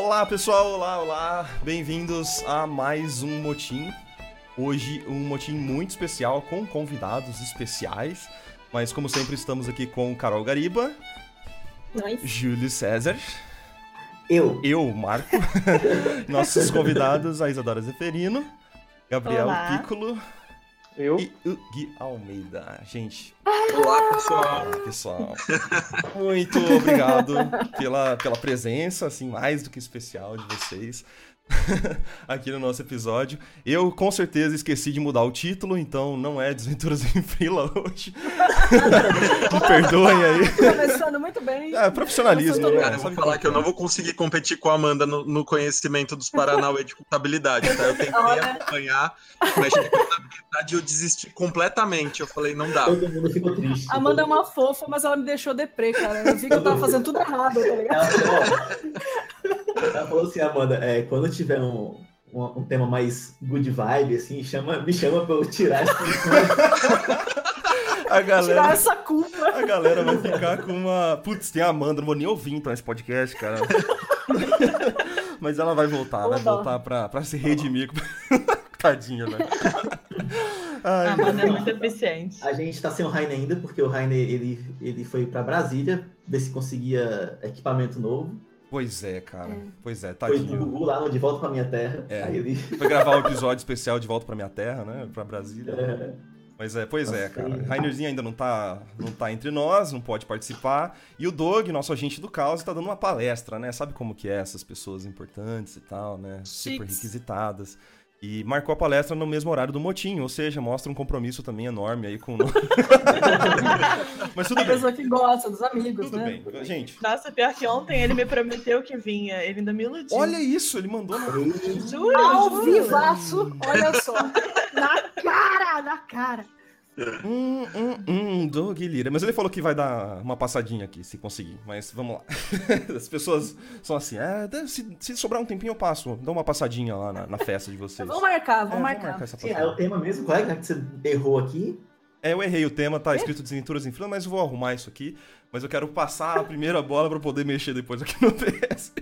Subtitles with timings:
[0.00, 3.92] Olá pessoal, olá, olá, bem-vindos a mais um motim.
[4.56, 8.28] Hoje um motim muito especial com convidados especiais,
[8.72, 10.92] mas como sempre estamos aqui com Carol Gariba,
[11.92, 12.20] Nós.
[12.22, 13.16] Júlio César,
[14.30, 14.60] Eu.
[14.62, 15.36] eu, Marco,
[16.28, 18.46] nossos convidados, a Isadora Zeferino,
[19.10, 19.78] Gabriel Olá.
[19.78, 20.16] Piccolo
[20.98, 21.16] Eu?
[21.20, 22.82] e o Gui Almeida.
[22.84, 23.32] Gente,
[23.72, 24.66] Olá, pessoal.
[24.66, 25.34] Olá, pessoal.
[26.16, 27.34] Muito obrigado
[27.78, 31.04] pela, pela presença, assim, mais do que especial de vocês
[32.26, 33.38] aqui no nosso episódio.
[33.64, 38.14] Eu, com certeza, esqueci de mudar o título, então não é Desventuras em Frila hoje.
[39.52, 40.48] Me perdoem aí.
[40.56, 41.74] Começando muito bem.
[41.74, 42.80] É, profissionalismo, né?
[42.80, 45.44] Cara, eu vou falar que eu não vou conseguir competir com a Amanda no, no
[45.44, 47.84] conhecimento dos Paranauê de contabilidade, tá?
[47.84, 48.42] Eu tentei Olha.
[48.42, 49.14] acompanhar,
[49.56, 52.20] mas de contabilidade eu desisti completamente.
[52.20, 52.84] Eu falei, não dá.
[52.84, 53.86] Todo mundo ficou triste.
[53.90, 56.22] A Amanda é uma fofa, mas ela me deixou deprê, cara.
[56.28, 57.98] Eu vi que eu tava fazendo tudo errado, tá ligado?
[57.98, 61.96] Ela falou, ela falou assim, Amanda, é, quando tiver um,
[62.32, 65.92] um, um tema mais good vibe, assim, chama, me chama pra eu tirar esse
[68.10, 69.48] A Tirar galera, essa culpa.
[69.48, 71.20] a galera vai ficar com uma.
[71.22, 73.58] Putz, tem a Amanda, não vou nem ouvir então esse podcast, cara.
[75.38, 77.90] Mas ela vai voltar, vai voltar pra, pra se redimir.
[78.78, 79.44] Tadinha, velho.
[80.82, 82.38] A Ai, Amanda é muito eficiente.
[82.42, 86.06] A gente tá sem o Rainer ainda, porque o Rainer, ele, ele foi pra Brasília,
[86.26, 88.40] ver se conseguia equipamento novo.
[88.70, 89.52] Pois é, cara.
[89.52, 89.58] É.
[89.82, 90.58] Pois é, Foi do tadinho.
[90.58, 92.04] Gugu lá no De Volta Pra Minha Terra.
[92.08, 92.22] É.
[92.24, 92.54] Aí ele...
[92.56, 95.08] Foi gravar um episódio especial de volta pra minha terra, né?
[95.12, 95.72] Pra Brasília.
[95.72, 96.12] É,
[96.58, 97.54] Mas é, pois é, Nossa, cara.
[97.54, 100.98] aí- Rainerzinho ainda não tá, não tá entre nós, não pode participar.
[101.18, 103.70] E o Doug, nosso agente do caos, tá dando uma palestra, né?
[103.72, 106.40] Sabe como que é essas pessoas importantes e tal, né?
[106.44, 106.96] Super Chiques.
[106.96, 107.78] requisitadas.
[108.20, 111.66] E marcou a palestra no mesmo horário do motim, ou seja, mostra um compromisso também
[111.66, 112.38] enorme aí com o.
[114.34, 116.40] Mas tudo A bem, pessoa que gosta dos amigos, tudo né?
[116.44, 116.64] bem.
[116.64, 119.42] Gente, Nossa, pior que ontem ele me prometeu que vinha.
[119.44, 120.16] Ele ainda me iludiu.
[120.16, 121.30] olha isso, ele mandou no
[121.88, 122.62] juro, Ao juro.
[122.72, 124.14] vivaço, olha só.
[124.74, 126.44] Na cara, na cara.
[127.24, 129.10] Hum, hum, hum, Doug Lira.
[129.10, 131.58] Mas ele falou que vai dar uma passadinha aqui, se conseguir.
[131.66, 132.22] Mas vamos lá.
[132.96, 136.18] As pessoas são assim, é, deve- se, se sobrar um tempinho eu passo.
[136.22, 138.06] Dá uma passadinha lá na, na festa de vocês.
[138.06, 139.22] Vamos marcar, É, vamos marcar.
[139.22, 141.78] essa sim, é o tema mesmo, qual é que você errou aqui?
[142.20, 144.88] É, eu errei o tema, tá escrito Desventuras em Fila, mas eu vou arrumar isso
[144.88, 145.16] aqui.
[145.52, 148.92] Mas eu quero passar a primeira bola pra poder mexer depois aqui no PS.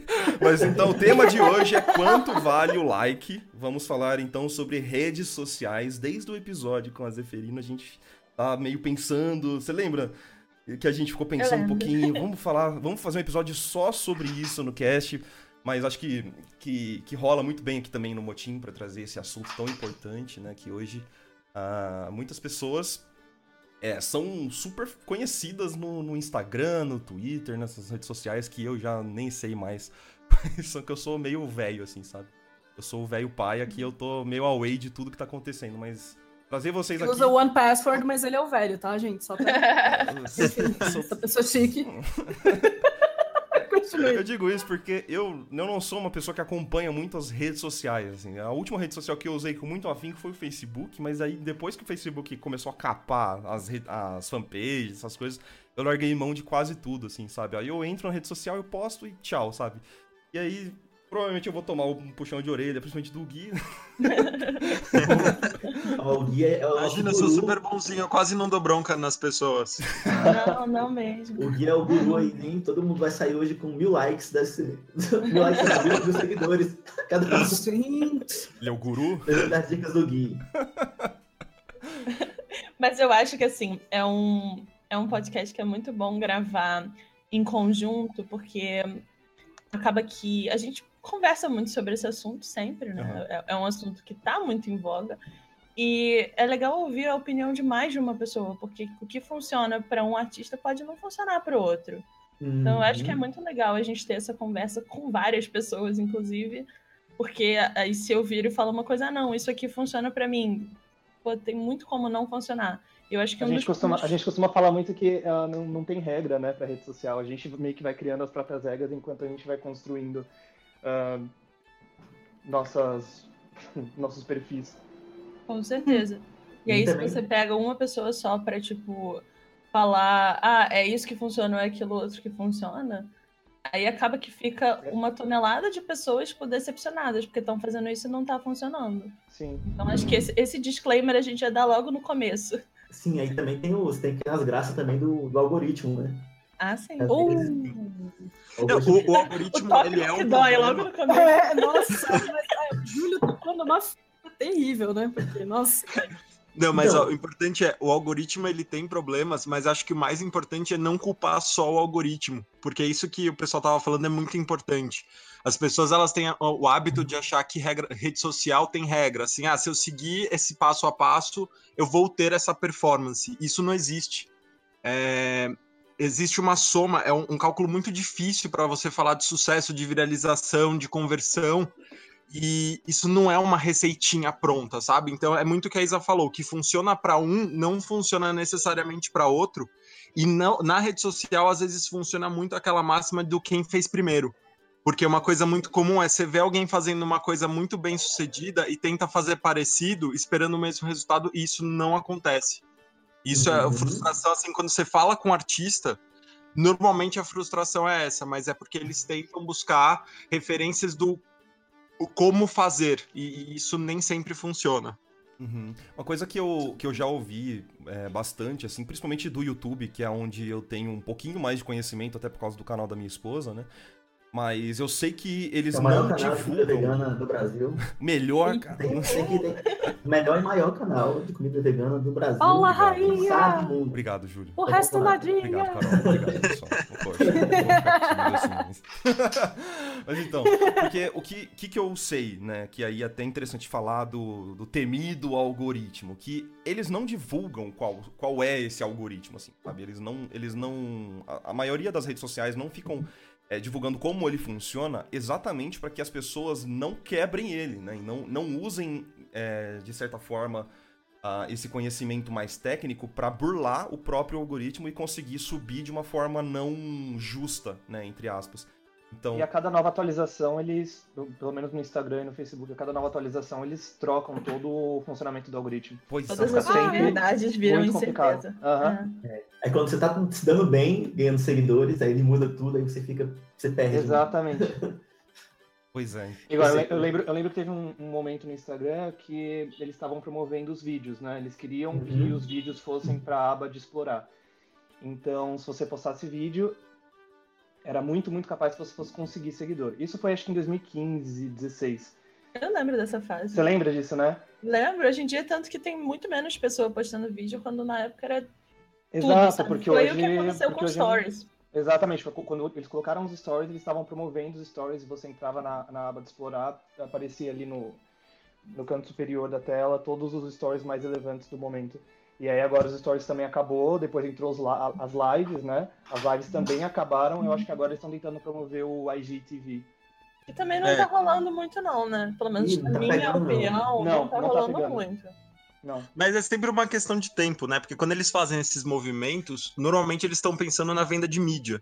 [0.40, 3.42] Mas então, o tema de hoje é quanto vale o like.
[3.54, 5.98] Vamos falar então sobre redes sociais.
[5.98, 8.00] Desde o episódio com a Zeferina, a gente
[8.36, 9.60] tá meio pensando.
[9.60, 10.12] Você lembra?
[10.80, 12.12] Que a gente ficou pensando um pouquinho.
[12.12, 15.22] Vamos falar, vamos fazer um episódio só sobre isso no cast.
[15.64, 19.18] Mas acho que, que, que rola muito bem aqui também no Motim pra trazer esse
[19.18, 20.54] assunto tão importante, né?
[20.54, 21.02] Que hoje
[21.54, 23.04] ah, muitas pessoas
[23.80, 29.02] é, são super conhecidas no, no Instagram, no Twitter, nessas redes sociais que eu já
[29.02, 29.90] nem sei mais.
[30.62, 32.28] Só que eu sou meio velho, assim, sabe?
[32.76, 35.78] Eu sou o velho pai aqui, eu tô meio away de tudo que tá acontendo,
[35.78, 36.16] mas
[36.48, 37.16] trazer vocês Ele aqui.
[37.16, 39.24] usa o One Password, mas ele é o velho, tá, gente?
[39.24, 39.46] Só pra
[40.28, 41.86] Sou- essa pessoa chique.
[43.94, 47.60] Eu digo isso porque eu, eu não sou uma pessoa que acompanha muito as redes
[47.60, 48.12] sociais.
[48.14, 48.38] Assim.
[48.38, 51.36] A última rede social que eu usei com muito afinco foi o Facebook, mas aí
[51.36, 55.40] depois que o Facebook começou a capar as, as fanpages, essas coisas,
[55.76, 57.56] eu larguei mão de quase tudo, assim, sabe?
[57.56, 59.80] Aí eu entro na rede social, eu posto e tchau, sabe?
[60.36, 60.70] E aí,
[61.08, 63.50] provavelmente eu vou tomar um puxão de orelha, principalmente do Gui.
[65.98, 69.16] O guia é o Imagina, eu sou super bonzinho, eu quase não dou bronca nas
[69.16, 69.78] pessoas.
[70.56, 71.42] Não, não mesmo.
[71.42, 74.30] O guia é o guru aí, nem todo mundo vai sair hoje com mil likes,
[74.30, 74.78] deve ser.
[75.24, 76.76] mil likes, mil seguidores.
[77.08, 79.16] Cada um Gente, Ele é o guru.
[79.48, 80.38] das dicas do Gui.
[82.78, 86.86] Mas eu acho que, assim, é um, é um podcast que é muito bom gravar
[87.32, 88.84] em conjunto, porque
[89.72, 93.02] acaba que a gente conversa muito sobre esse assunto sempre, né?
[93.02, 93.26] Aham.
[93.28, 95.18] É, é um assunto que tá muito em voga.
[95.76, 99.80] E é legal ouvir a opinião de mais de uma pessoa, porque o que funciona
[99.80, 102.02] para um artista pode não funcionar para o outro.
[102.40, 105.98] Então, eu acho que é muito legal a gente ter essa conversa com várias pessoas,
[105.98, 106.66] inclusive,
[107.16, 110.28] porque aí se eu viro e falo uma coisa, ah, não, isso aqui funciona pra
[110.28, 110.70] mim,
[111.22, 112.82] pô, tem muito como não funcionar.
[113.10, 115.22] Eu acho que A um gente, dos costuma, pontos- a gente costuma falar muito que
[115.24, 117.18] ah, não, não tem regra, né, pra rede social.
[117.18, 120.26] A gente meio que vai criando as próprias regras enquanto a gente vai construindo
[120.82, 121.20] ah,
[122.44, 123.24] nossas,
[123.96, 124.76] nossos perfis.
[125.46, 126.20] Com certeza.
[126.64, 129.22] E aí, se também- você pega uma pessoa só pra, tipo,
[129.70, 133.08] falar, ah, é isso que funciona ou é aquilo outro que funciona,
[133.72, 138.10] aí acaba que fica uma tonelada de pessoas, tipo, decepcionadas, porque estão fazendo isso e
[138.10, 139.12] não tá funcionando.
[139.28, 139.60] Sim.
[139.66, 142.60] Então, acho que esse, esse disclaimer a gente já dá logo no começo.
[142.90, 146.14] Sim, aí também tem, os, tem as graças também do, do algoritmo, né?
[146.58, 146.98] Ah, sim.
[146.98, 147.10] Vezes.
[147.10, 147.30] Ou
[148.66, 151.20] Não, o, o O algoritmo, tópico ele é um dói logo no começo.
[151.20, 155.10] É, nossa, mas é, Júlio tocou numa fita terrível, né?
[155.14, 155.84] Porque, nossa,
[156.56, 159.92] Não, mas Então- ó, o importante é, o algoritmo ele tem problemas, mas acho que
[159.92, 163.78] o mais importante é não culpar só o algoritmo, porque isso que o pessoal tava
[163.80, 165.04] falando é muito importante.
[165.44, 169.46] As pessoas elas têm o hábito de achar que regra, rede social tem regra, assim,
[169.46, 173.36] ah, se eu seguir esse passo a passo, eu vou ter essa performance.
[173.40, 174.28] Isso não existe.
[174.82, 175.50] É,
[175.98, 179.84] existe uma soma, é um, um cálculo muito difícil para você falar de sucesso, de
[179.86, 181.70] viralização, de conversão.
[182.34, 185.12] E isso não é uma receitinha pronta, sabe?
[185.12, 189.10] Então é muito o que a Isa falou, que funciona para um, não funciona necessariamente
[189.10, 189.68] para outro.
[190.14, 194.34] E não, na rede social, às vezes, funciona muito aquela máxima do quem fez primeiro.
[194.84, 198.68] Porque uma coisa muito comum é você ver alguém fazendo uma coisa muito bem sucedida
[198.68, 202.60] e tenta fazer parecido, esperando o mesmo resultado, e isso não acontece.
[203.24, 203.72] Isso é Uhum.
[203.72, 205.98] frustração, assim, quando você fala com um artista,
[206.54, 211.20] normalmente a frustração é essa, mas é porque eles tentam buscar referências do
[211.98, 214.98] o como fazer, e e isso nem sempre funciona.
[215.38, 215.74] Uhum.
[215.96, 220.02] Uma coisa que eu, que eu já ouvi é, bastante, assim, principalmente do YouTube, que
[220.02, 222.96] é onde eu tenho um pouquinho mais de conhecimento, até por causa do canal da
[222.96, 223.66] minha esposa, né?
[224.36, 227.24] Mas eu sei que eles É o maior não canal de comida divulgam vegana do
[227.24, 227.74] Brasil.
[227.98, 228.76] melhor, cara.
[228.76, 229.24] Tem, tem
[230.04, 232.38] o melhor e maior canal de comida vegana do Brasil.
[232.42, 232.90] Olá, cara.
[232.90, 233.66] rainha!
[233.80, 234.52] Obrigado, Júlio.
[234.54, 235.38] o resto nadinha.
[235.38, 236.00] Obrigado, Carol.
[236.00, 236.70] Obrigado, pessoal.
[237.02, 238.82] Poxa, eu vou ficar tímido assim, mas...
[240.06, 240.44] mas então,
[240.80, 242.68] porque o que, que, que eu sei, né?
[242.70, 248.00] Que aí é até interessante falar do, do temido algoritmo, que eles não divulgam qual,
[248.18, 249.82] qual é esse algoritmo, assim, sabe?
[249.82, 250.28] Eles não.
[250.30, 251.24] Eles não.
[251.26, 253.02] A, a maioria das redes sociais não ficam.
[253.48, 257.96] É, divulgando como ele funciona, exatamente para que as pessoas não quebrem ele, né?
[257.96, 260.68] E não, não usem, é, de certa forma,
[261.22, 266.04] ah, esse conhecimento mais técnico para burlar o próprio algoritmo e conseguir subir de uma
[266.04, 266.74] forma não
[267.18, 268.66] justa, né, entre aspas.
[269.12, 271.08] Então, E a cada nova atualização, eles,
[271.38, 275.02] pelo menos no Instagram e no Facebook, a cada nova atualização, eles trocam todo o
[275.06, 275.98] funcionamento do algoritmo.
[276.08, 278.54] pois Todas é, as verdades viram incerteza.
[278.62, 279.12] Aham.
[279.24, 279.42] É.
[279.66, 283.02] É quando você tá se dando bem, ganhando seguidores, aí ele muda tudo, aí você
[283.02, 283.28] fica.
[283.56, 283.96] Você perde.
[283.96, 284.62] Exatamente.
[285.92, 286.30] pois é.
[286.48, 290.20] Igual, eu, lembro, eu lembro que teve um, um momento no Instagram que eles estavam
[290.20, 291.38] promovendo os vídeos, né?
[291.38, 292.04] Eles queriam Uhum.
[292.04, 294.28] que os vídeos fossem para a aba de explorar.
[295.02, 296.76] Então, se você postasse vídeo,
[297.84, 299.96] era muito, muito capaz que você fosse conseguir seguidor.
[299.98, 302.16] Isso foi acho que em 2015, 16.
[302.60, 303.52] Eu lembro dessa fase.
[303.52, 304.36] Você lembra disso, né?
[304.62, 308.26] Lembro, hoje em dia, tanto que tem muito menos pessoa postando vídeo, quando na época
[308.26, 308.48] era
[309.12, 309.68] Exato, sabe?
[309.68, 310.12] porque Foi hoje.
[310.12, 311.46] o que aconteceu com hoje- Stories.
[311.74, 315.60] Exatamente, foi quando eles colocaram os stories, eles estavam promovendo os stories e você entrava
[315.60, 317.94] na, na aba de explorar, aparecia ali no,
[318.74, 322.00] no canto superior da tela todos os stories mais relevantes do momento.
[322.40, 324.58] E aí agora os stories também acabou, depois entrou os
[325.00, 325.88] as lives, né?
[326.10, 329.82] As lives também acabaram, eu acho que agora eles estão tentando promover o IGTV.
[330.48, 330.96] E também não É.
[330.96, 332.34] tá rolando muito, não, né?
[332.38, 334.94] Pelo menos Ih, na tá minha pegando, opinião, não, Não, tá não tá rolando pegando.
[334.94, 335.28] muito.
[335.86, 336.04] Não.
[336.16, 337.78] Mas é sempre uma questão de tempo, né?
[337.78, 341.80] Porque quando eles fazem esses movimentos, normalmente eles estão pensando na venda de mídia.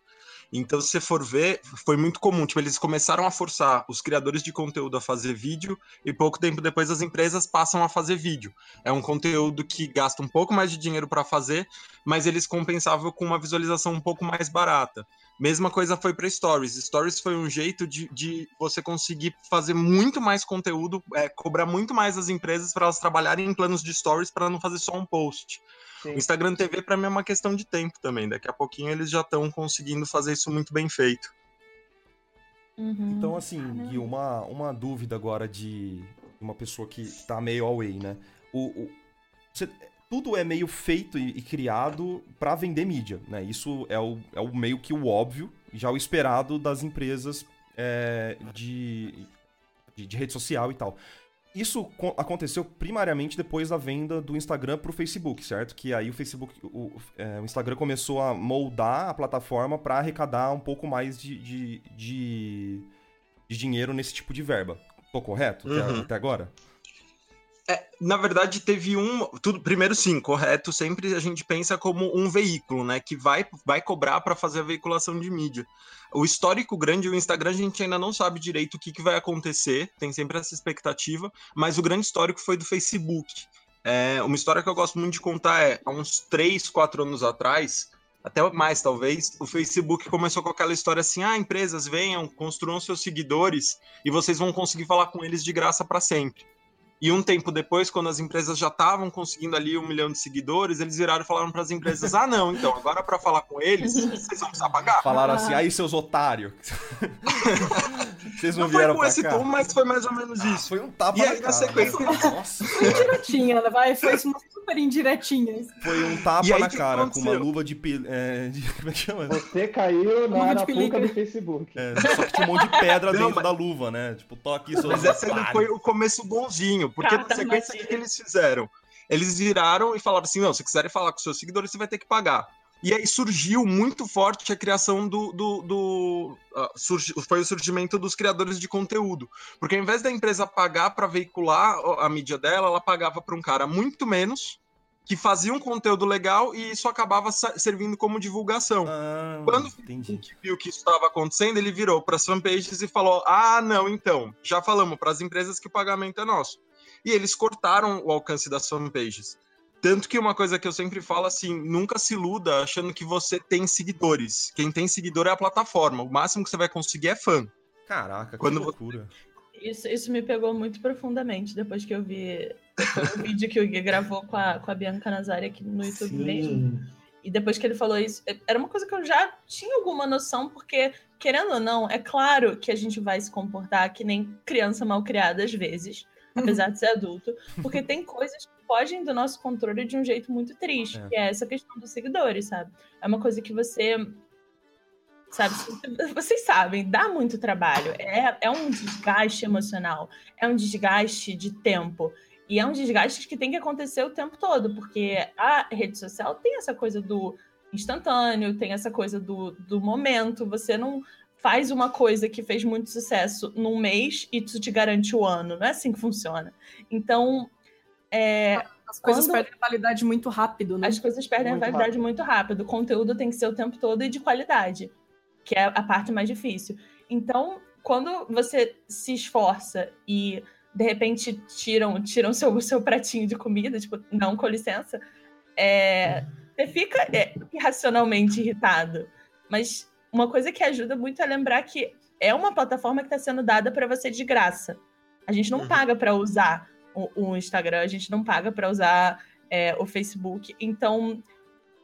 [0.53, 2.45] Então, se você for ver, foi muito comum.
[2.45, 6.61] Tipo, eles começaram a forçar os criadores de conteúdo a fazer vídeo e pouco tempo
[6.61, 8.53] depois as empresas passam a fazer vídeo.
[8.85, 11.67] É um conteúdo que gasta um pouco mais de dinheiro para fazer,
[12.05, 15.07] mas eles compensavam com uma visualização um pouco mais barata.
[15.39, 16.75] Mesma coisa foi para Stories.
[16.75, 21.93] Stories foi um jeito de, de você conseguir fazer muito mais conteúdo, é, cobrar muito
[21.93, 25.05] mais as empresas para elas trabalharem em planos de Stories para não fazer só um
[25.05, 25.61] post.
[26.03, 26.11] Sim.
[26.15, 28.29] O Instagram TV para mim é uma questão de tempo também.
[28.29, 31.33] Daqui a pouquinho eles já estão conseguindo fazer isso muito bem feito.
[32.77, 33.15] Uhum.
[33.17, 36.03] Então, assim, Gui, uma, uma dúvida agora de
[36.41, 38.17] uma pessoa que tá meio away, né?
[38.53, 38.91] O, o-
[39.53, 39.71] você-
[40.11, 43.43] tudo é meio feito e, e criado para vender mídia, né?
[43.43, 47.45] Isso é o, é o meio que o óbvio, já o esperado das empresas
[47.77, 49.27] é, de,
[49.97, 50.97] de, de rede social e tal.
[51.55, 55.75] Isso co- aconteceu primariamente depois da venda do Instagram pro Facebook, certo?
[55.75, 60.53] Que aí o Facebook, o, é, o Instagram começou a moldar a plataforma para arrecadar
[60.53, 62.81] um pouco mais de, de, de,
[63.49, 64.77] de dinheiro nesse tipo de verba.
[65.13, 66.01] Tô correto até, Uhum.
[66.01, 66.51] até agora?
[68.01, 69.27] Na verdade, teve um.
[69.41, 70.73] Tudo, primeiro, sim, correto.
[70.73, 73.01] Sempre a gente pensa como um veículo, né?
[73.01, 75.67] Que vai, vai cobrar para fazer a veiculação de mídia.
[76.13, 79.17] O histórico grande, o Instagram, a gente ainda não sabe direito o que, que vai
[79.17, 83.33] acontecer, tem sempre essa expectativa, mas o grande histórico foi do Facebook.
[83.83, 87.23] É, uma história que eu gosto muito de contar é: há uns 3, 4 anos
[87.23, 87.91] atrás,
[88.23, 93.03] até mais talvez, o Facebook começou com aquela história assim: ah, empresas venham, construam seus
[93.03, 96.45] seguidores e vocês vão conseguir falar com eles de graça para sempre.
[97.05, 100.81] E um tempo depois, quando as empresas já estavam conseguindo ali um milhão de seguidores,
[100.81, 103.93] eles viraram e falaram para as empresas: ah, não, então, agora para falar com eles,
[103.93, 105.03] vocês vão precisar pagar.
[105.03, 106.51] Falaram assim: aí, seus otários.
[108.41, 109.37] vocês não, não vieram foi com esse cá.
[109.37, 110.71] tom, mas foi mais ou menos isso.
[110.71, 111.47] Foi um tapa e na aí, cara.
[111.47, 112.01] na sequência.
[112.01, 112.65] Nossa.
[112.65, 113.69] Foi indiretinha, né?
[113.69, 113.95] vai.
[113.95, 115.63] Foi uma super indiretinha.
[115.83, 118.63] Foi um tapa na cara, com uma luva de, é, de.
[118.81, 119.27] Como é que chama?
[119.27, 121.71] Você caiu na arapuca do Facebook.
[121.77, 123.45] É, só que tinha um monte de pedra não, dentro mas...
[123.45, 124.15] da luva, né?
[124.15, 127.95] Tipo, toque seus Mas esse não foi o começo bonzinho, porque na sequência, o que
[127.95, 128.69] eles fizeram?
[129.09, 131.99] Eles viraram e falaram assim: não, se quiserem falar com seus seguidores, você vai ter
[131.99, 132.47] que pagar.
[132.85, 135.33] E aí surgiu muito forte a criação do.
[135.33, 139.27] do, do uh, surgi, foi o surgimento dos criadores de conteúdo.
[139.59, 143.41] Porque ao invés da empresa pagar para veicular a mídia dela, ela pagava para um
[143.41, 144.61] cara muito menos,
[145.07, 148.85] que fazia um conteúdo legal e isso acabava servindo como divulgação.
[148.87, 150.37] Ah, Quando entendi.
[150.43, 154.35] viu que isso estava acontecendo, ele virou para as fanpages e falou: Ah, não, então,
[154.43, 156.59] já falamos para as empresas que o pagamento é nosso.
[157.05, 159.39] E eles cortaram o alcance das fanpages.
[159.81, 163.39] Tanto que uma coisa que eu sempre falo assim, nunca se iluda achando que você
[163.39, 164.51] tem seguidores.
[164.57, 166.03] Quem tem seguidor é a plataforma.
[166.03, 167.47] O máximo que você vai conseguir é fã.
[167.87, 169.07] Caraca, Quando que loucura.
[169.61, 173.81] Isso, isso me pegou muito profundamente depois que eu vi o vídeo que o Gui
[173.83, 176.25] gravou com a, com a Bianca Nazari aqui no YouTube Sim.
[176.25, 176.81] mesmo.
[177.23, 180.07] E depois que ele falou isso, é, era uma coisa que eu já tinha alguma
[180.07, 184.39] noção, porque, querendo ou não, é claro que a gente vai se comportar que nem
[184.45, 189.41] criança mal criada às vezes, apesar de ser adulto, porque tem coisas fogem do nosso
[189.41, 191.09] controle de um jeito muito triste, é.
[191.09, 192.73] que é essa questão dos seguidores, sabe?
[193.01, 193.97] É uma coisa que você.
[195.31, 195.55] Sabe,
[196.15, 197.93] vocês sabem, dá muito trabalho.
[197.99, 200.09] É, é um desgaste emocional,
[200.41, 202.13] é um desgaste de tempo.
[202.49, 206.35] E é um desgaste que tem que acontecer o tempo todo, porque a rede social
[206.37, 207.37] tem essa coisa do
[207.73, 210.47] instantâneo, tem essa coisa do, do momento.
[210.47, 211.03] Você não
[211.45, 215.59] faz uma coisa que fez muito sucesso num mês e isso te garante o ano.
[215.59, 216.55] Não é assim que funciona.
[216.91, 217.51] Então,
[218.11, 220.89] é, as coisas perdem a validade muito rápido, né?
[220.89, 222.03] As coisas perdem muito a validade rápido.
[222.03, 222.61] muito rápido.
[222.63, 224.91] O conteúdo tem que ser o tempo todo e de qualidade,
[225.45, 226.79] que é a parte mais difícil.
[227.11, 230.43] Então, quando você se esforça e
[230.75, 234.99] de repente tiram tiram seu seu pratinho de comida, tipo, não, com licença,
[235.55, 236.25] é,
[236.57, 239.07] você fica é, irracionalmente irritado.
[239.51, 243.43] Mas uma coisa que ajuda muito é lembrar que é uma plataforma que está sendo
[243.43, 244.79] dada para você de graça.
[245.27, 245.69] A gente não uhum.
[245.69, 249.19] paga para usar o, o Instagram, a gente não paga para usar
[249.51, 250.55] é, o Facebook.
[250.61, 251.21] Então,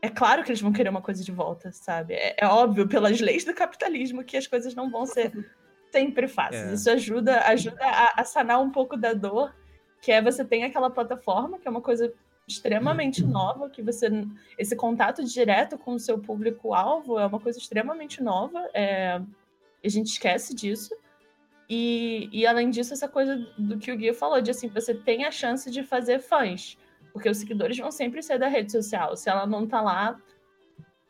[0.01, 2.15] é claro que eles vão querer uma coisa de volta, sabe?
[2.15, 5.33] É, é, óbvio, pelas leis do capitalismo, que as coisas não vão ser
[5.91, 6.71] sempre fáceis.
[6.71, 6.75] É.
[6.75, 9.53] Isso ajuda, ajuda a, a, sanar um pouco da dor,
[10.01, 12.15] que é você tem aquela plataforma, que é uma coisa
[12.51, 14.09] extremamente nova, que você.
[14.59, 18.69] Esse contato direto com o seu público-alvo é uma coisa extremamente nova.
[18.75, 19.21] É,
[19.85, 20.95] a gente esquece disso.
[21.69, 25.25] E, e além disso, essa coisa do que o Guia falou, de assim, você tem
[25.25, 26.77] a chance de fazer fãs.
[27.13, 29.17] Porque os seguidores vão sempre ser da rede social.
[29.17, 30.21] Se ela não tá lá,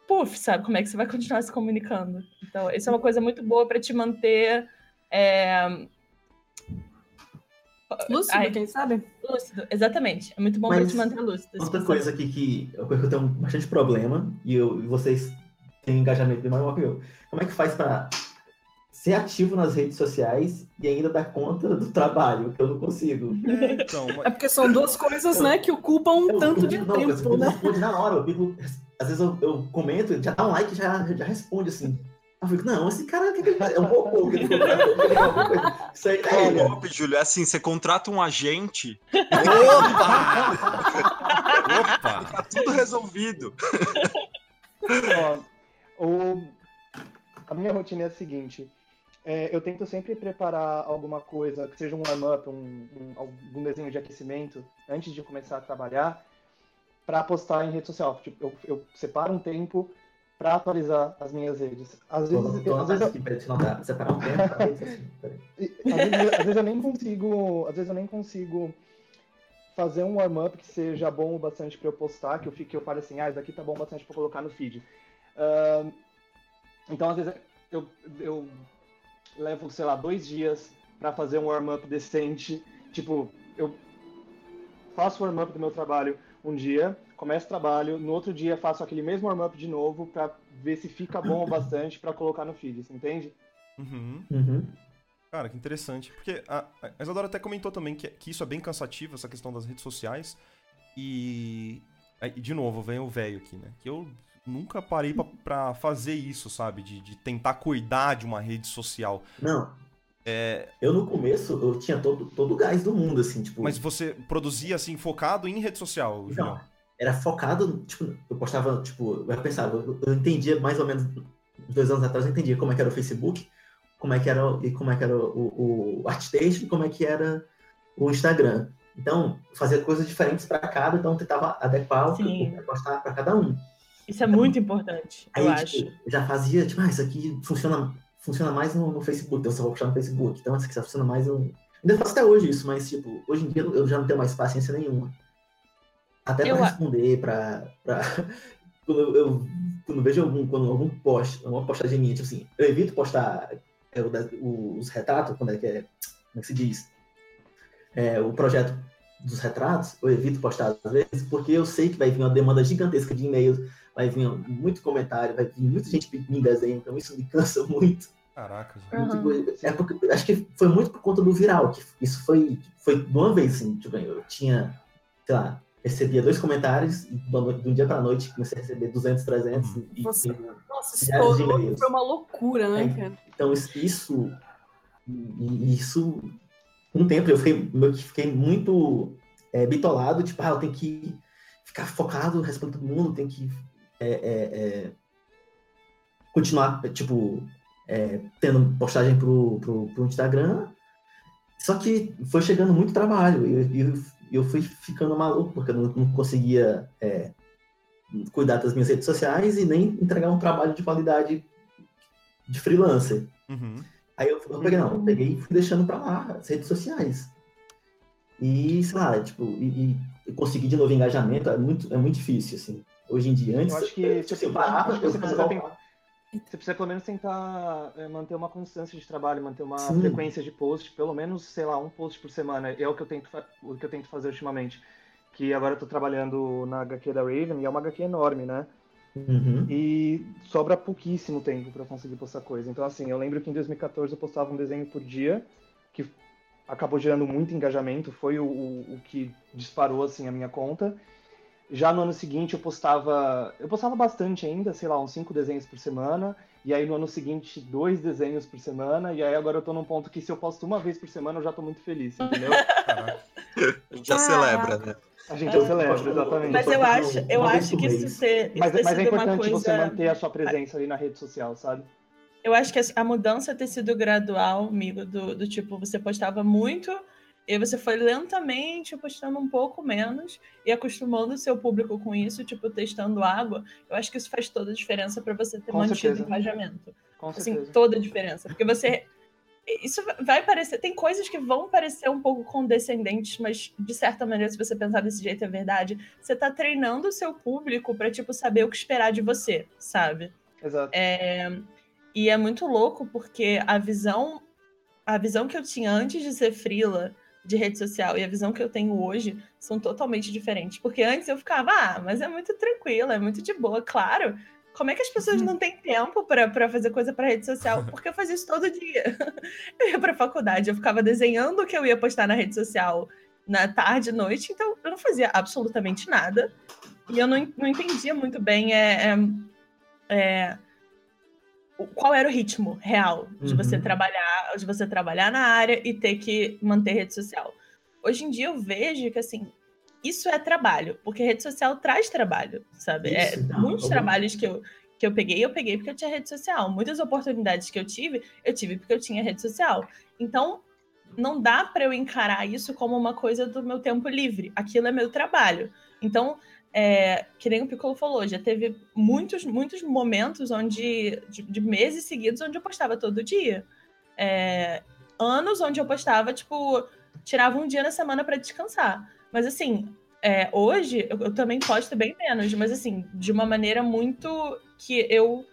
[0.07, 0.65] puf, sabe?
[0.65, 2.23] Como é que você vai continuar se comunicando?
[2.47, 4.69] Então, isso é uma coisa muito boa para te manter.
[5.11, 5.87] É...
[8.09, 9.03] Lúcido, Ai, quem sabe?
[9.29, 10.33] Lúcido, exatamente.
[10.37, 11.51] É muito bom para te manter lúcido.
[11.59, 15.33] Outra coisa aqui que eu, eu tenho bastante problema, e, eu, e vocês
[15.85, 17.01] têm engajamento bem maior que eu.
[17.31, 18.09] Como é que faz para
[18.93, 23.35] ser ativo nas redes sociais e ainda dar conta do trabalho, que eu não consigo.
[23.49, 26.79] É, então, é porque são duas coisas, né, que ocupam um eu, tanto eu, de
[26.79, 27.79] não, tempo, eu, né?
[27.79, 28.55] na hora, eu
[29.01, 31.99] às vezes eu, eu comento, já dá um like, já, já responde assim.
[32.43, 34.31] Eu fico, não, esse cara que ele é um robô.
[34.31, 34.39] Que
[35.95, 36.63] Isso aí é ele.
[36.63, 38.99] Golpe, Júlio, é assim, você contrata um agente.
[39.13, 40.53] Opa!
[41.81, 42.25] Opa!
[42.25, 43.55] Tá tudo resolvido.
[45.99, 46.43] Ó, o...
[47.47, 48.71] A minha rotina é a seguinte
[49.25, 53.91] é, eu tento sempre preparar alguma coisa, que seja um warm-up, um, um, algum desenho
[53.91, 56.25] de aquecimento, antes de começar a trabalhar,
[57.07, 58.21] para postar em rede social.
[58.23, 59.91] Tipo, eu, eu separo um tempo
[60.41, 62.01] para atualizar as minhas redes.
[62.09, 63.39] Às vezes, tô, às vezes eu...
[63.39, 65.11] te notar, separar um tempo assim,
[65.93, 68.75] às, vezes, às vezes eu nem consigo, às vezes eu nem consigo
[69.77, 72.81] fazer um warm-up que seja bom o bastante para eu postar, que eu fique, eu
[72.81, 74.83] fale assim, ah, isso aqui tá bom bastante para colocar no feed.
[75.37, 75.93] Uh,
[76.89, 77.35] então, às vezes
[77.71, 77.87] eu,
[78.19, 78.49] eu
[79.39, 82.65] levo, sei lá, dois dias para fazer um warm-up decente.
[82.95, 83.75] Tipo, eu
[84.97, 88.83] faço o warm-up do meu trabalho um dia, começo o trabalho, no outro dia faço
[88.83, 92.55] aquele mesmo warm-up de novo para ver se fica bom o bastante para colocar no
[92.55, 93.31] feed, você entende?
[93.79, 94.25] Uhum.
[94.31, 94.67] Uhum.
[95.31, 96.11] Cara, que interessante.
[96.15, 99.53] Porque a, a Isadora até comentou também que, que isso é bem cansativo, essa questão
[99.53, 100.35] das redes sociais.
[100.97, 101.83] E.
[102.37, 103.71] de novo, vem o velho aqui, né?
[103.83, 104.09] Que eu
[104.47, 106.83] nunca parei para fazer isso, sabe?
[106.83, 109.23] De, de tentar cuidar de uma rede social.
[109.41, 109.71] Não.
[110.25, 110.71] É...
[110.81, 113.63] Eu no começo, eu tinha todo, todo o gás do mundo, assim, tipo.
[113.63, 116.55] Mas você produzia assim, focado em rede social, Julião?
[116.55, 116.61] Não,
[117.01, 121.07] era focado, tipo, eu postava, tipo, eu pensava, eu, entendia mais ou menos
[121.67, 123.49] dois anos atrás, eu entendia como é que era o Facebook,
[123.99, 126.91] como é que era, e como é que era o, o ArtStation e como é
[126.91, 127.43] que era
[127.97, 128.69] o Instagram.
[128.99, 133.35] Então, fazia coisas diferentes para cada, então tentava adequar o que eu postar para cada
[133.35, 133.57] um.
[134.07, 135.93] Isso é então, muito importante, aí, eu tipo, acho.
[136.07, 139.63] Já fazia, tipo, ah, isso aqui funciona, funciona mais no, no Facebook, então eu só
[139.63, 140.39] vou postar no Facebook.
[140.39, 141.51] Então, isso aqui funciona mais no...
[141.83, 144.35] Ainda faço até hoje isso, mas, tipo, hoje em dia eu já não tenho mais
[144.35, 145.11] paciência nenhuma.
[146.31, 147.73] Até para responder, para...
[147.85, 148.01] Pra...
[148.87, 149.47] quando eu, eu,
[149.87, 153.51] quando vejo algum, quando algum post, uma postagem minha, tipo assim, eu evito postar
[153.93, 156.89] é, o, os retratos, quando é que é, como é que se diz?
[157.95, 158.77] É, o projeto
[159.25, 162.65] dos retratos, eu evito postar às vezes, porque eu sei que vai vir uma demanda
[162.65, 163.59] gigantesca de e-mails,
[163.95, 167.65] vai vir muito comentário, vai vir muita gente pedindo em desenho, então isso me cansa
[167.67, 168.09] muito.
[168.35, 169.45] Caraca, uhum.
[169.63, 173.11] é porque, acho que foi muito por conta do viral, que isso foi, foi de
[173.11, 174.81] uma vez, assim, tipo, eu tinha,
[175.27, 179.25] sei lá, recebia dois comentários e de um dia para noite comecei a receber 200,
[179.25, 179.89] 300 uhum.
[179.95, 180.37] e, Nossa, e,
[180.69, 183.19] nossa isso foi uma loucura, né, é, cara?
[183.35, 184.31] Então isso,
[185.65, 186.23] isso,
[186.95, 189.17] um tempo eu fiquei, eu fiquei muito
[189.53, 191.15] é, bitolado, tipo, ah, eu tenho que
[191.65, 193.49] ficar focado, responder todo mundo, tem que
[193.99, 194.93] é, é, é,
[196.33, 197.43] continuar, tipo,
[197.89, 200.69] é, tendo postagem pro, pro, pro, Instagram.
[201.59, 203.95] Só que foi chegando muito trabalho e eu,
[204.31, 207.33] eu, eu, fui ficando maluco, porque eu não, não conseguia é,
[208.33, 211.45] cuidar das minhas redes sociais e nem entregar um trabalho de qualidade
[212.49, 213.27] de freelancer.
[213.49, 213.77] Uhum.
[214.17, 217.29] Aí eu, eu peguei, não, eu peguei e fui deixando para lá as redes sociais.
[218.41, 219.97] E, sei lá, tipo, e,
[220.27, 222.85] e conseguir de novo engajamento é muito, é muito difícil, assim.
[223.09, 223.75] Hoje em dia, antes.
[223.75, 225.80] Eu acho que se você parar, você precisa tentar.
[226.33, 230.01] Você precisa pelo menos tentar é, manter uma constância de trabalho, manter uma Sim.
[230.01, 232.71] frequência de post, pelo menos, sei lá, um post por semana.
[232.71, 233.29] É o que eu tento,
[233.63, 234.81] o que eu tento fazer ultimamente.
[235.33, 238.65] Que agora eu tô trabalhando na HQ da Raven, e é uma HQ enorme, né?
[239.17, 239.67] Uhum.
[239.69, 242.71] E sobra pouquíssimo tempo para conseguir postar coisa.
[242.71, 245.45] Então, assim, eu lembro que em 2014 eu postava um desenho por dia,
[245.93, 246.09] que
[246.69, 250.97] acabou gerando muito engajamento, foi o, o, o que disparou, assim, a minha conta.
[251.73, 253.55] Já no ano seguinte eu postava.
[253.61, 256.37] Eu postava bastante ainda, sei lá, uns cinco desenhos por semana.
[256.65, 259.13] E aí no ano seguinte, dois desenhos por semana.
[259.13, 261.39] E aí agora eu tô num ponto que se eu posto uma vez por semana,
[261.39, 262.51] eu já tô muito feliz, entendeu?
[262.53, 264.97] a gente já ah, celebra, né?
[265.29, 266.53] A gente é, celebra, exatamente.
[266.53, 268.53] Mas eu acho, eu acho que isso ser.
[268.57, 269.59] Mas, mas é importante coisa...
[269.59, 271.85] você manter a sua presença ali na rede social, sabe?
[272.43, 276.91] Eu acho que a mudança ter sido gradual, amigo, do, do tipo, você postava muito
[277.51, 282.45] e você foi lentamente postando um pouco menos e acostumando o seu público com isso,
[282.45, 283.65] tipo, testando água.
[283.89, 286.23] Eu acho que isso faz toda a diferença para você ter com mantido certeza.
[286.23, 286.95] engajamento.
[287.19, 287.73] Com assim, certeza.
[287.73, 288.49] toda a diferença.
[288.49, 289.05] Porque você
[289.83, 290.79] isso vai parecer.
[290.79, 295.01] Tem coisas que vão parecer um pouco condescendentes, mas de certa maneira, se você pensar
[295.01, 295.99] desse jeito, é verdade.
[296.21, 300.33] Você tá treinando o seu público para tipo, saber o que esperar de você, sabe?
[300.63, 300.93] Exato.
[300.95, 301.51] É,
[302.15, 304.41] e é muito louco porque a visão.
[305.05, 308.53] A visão que eu tinha antes de ser frila de rede social e a visão
[308.53, 310.79] que eu tenho hoje são totalmente diferentes.
[310.79, 313.83] Porque antes eu ficava, ah, mas é muito tranquilo, é muito de boa.
[313.83, 314.37] Claro,
[314.73, 315.47] como é que as pessoas uhum.
[315.47, 317.85] não têm tempo para fazer coisa para rede social?
[317.91, 319.17] Porque eu fazia isso todo dia.
[319.79, 323.09] Eu ia para faculdade, eu ficava desenhando o que eu ia postar na rede social
[323.47, 326.53] na tarde, noite, então eu não fazia absolutamente nada.
[327.09, 329.17] E eu não, não entendia muito bem é, é,
[330.09, 330.59] é
[331.87, 333.57] qual era o ritmo real de uhum.
[333.57, 337.53] você trabalhar, de você trabalhar na área e ter que manter rede social.
[338.03, 339.51] Hoje em dia eu vejo que assim,
[340.03, 343.15] isso é trabalho, porque rede social traz trabalho, sabe?
[343.15, 344.63] É, isso, é, muitos trabalhos que eu,
[344.99, 346.71] que eu peguei, eu peguei porque eu tinha rede social.
[346.71, 349.87] Muitas oportunidades que eu tive, eu tive porque eu tinha rede social.
[350.19, 350.63] Então,
[351.17, 354.53] não dá para eu encarar isso como uma coisa do meu tempo livre.
[354.55, 355.73] Aquilo é meu trabalho.
[356.01, 356.39] Então,
[356.73, 362.05] é, que nem o Piccolo falou, já teve muitos, muitos momentos onde, de, de meses
[362.05, 363.65] seguidos, onde eu postava todo dia.
[364.17, 364.83] É,
[365.19, 366.87] anos onde eu postava, tipo,
[367.25, 369.13] tirava um dia na semana para descansar.
[369.33, 369.89] Mas assim,
[370.23, 374.29] é, hoje eu, eu, também posto bem menos, mas assim, de uma maneira muito
[374.79, 375.45] que eu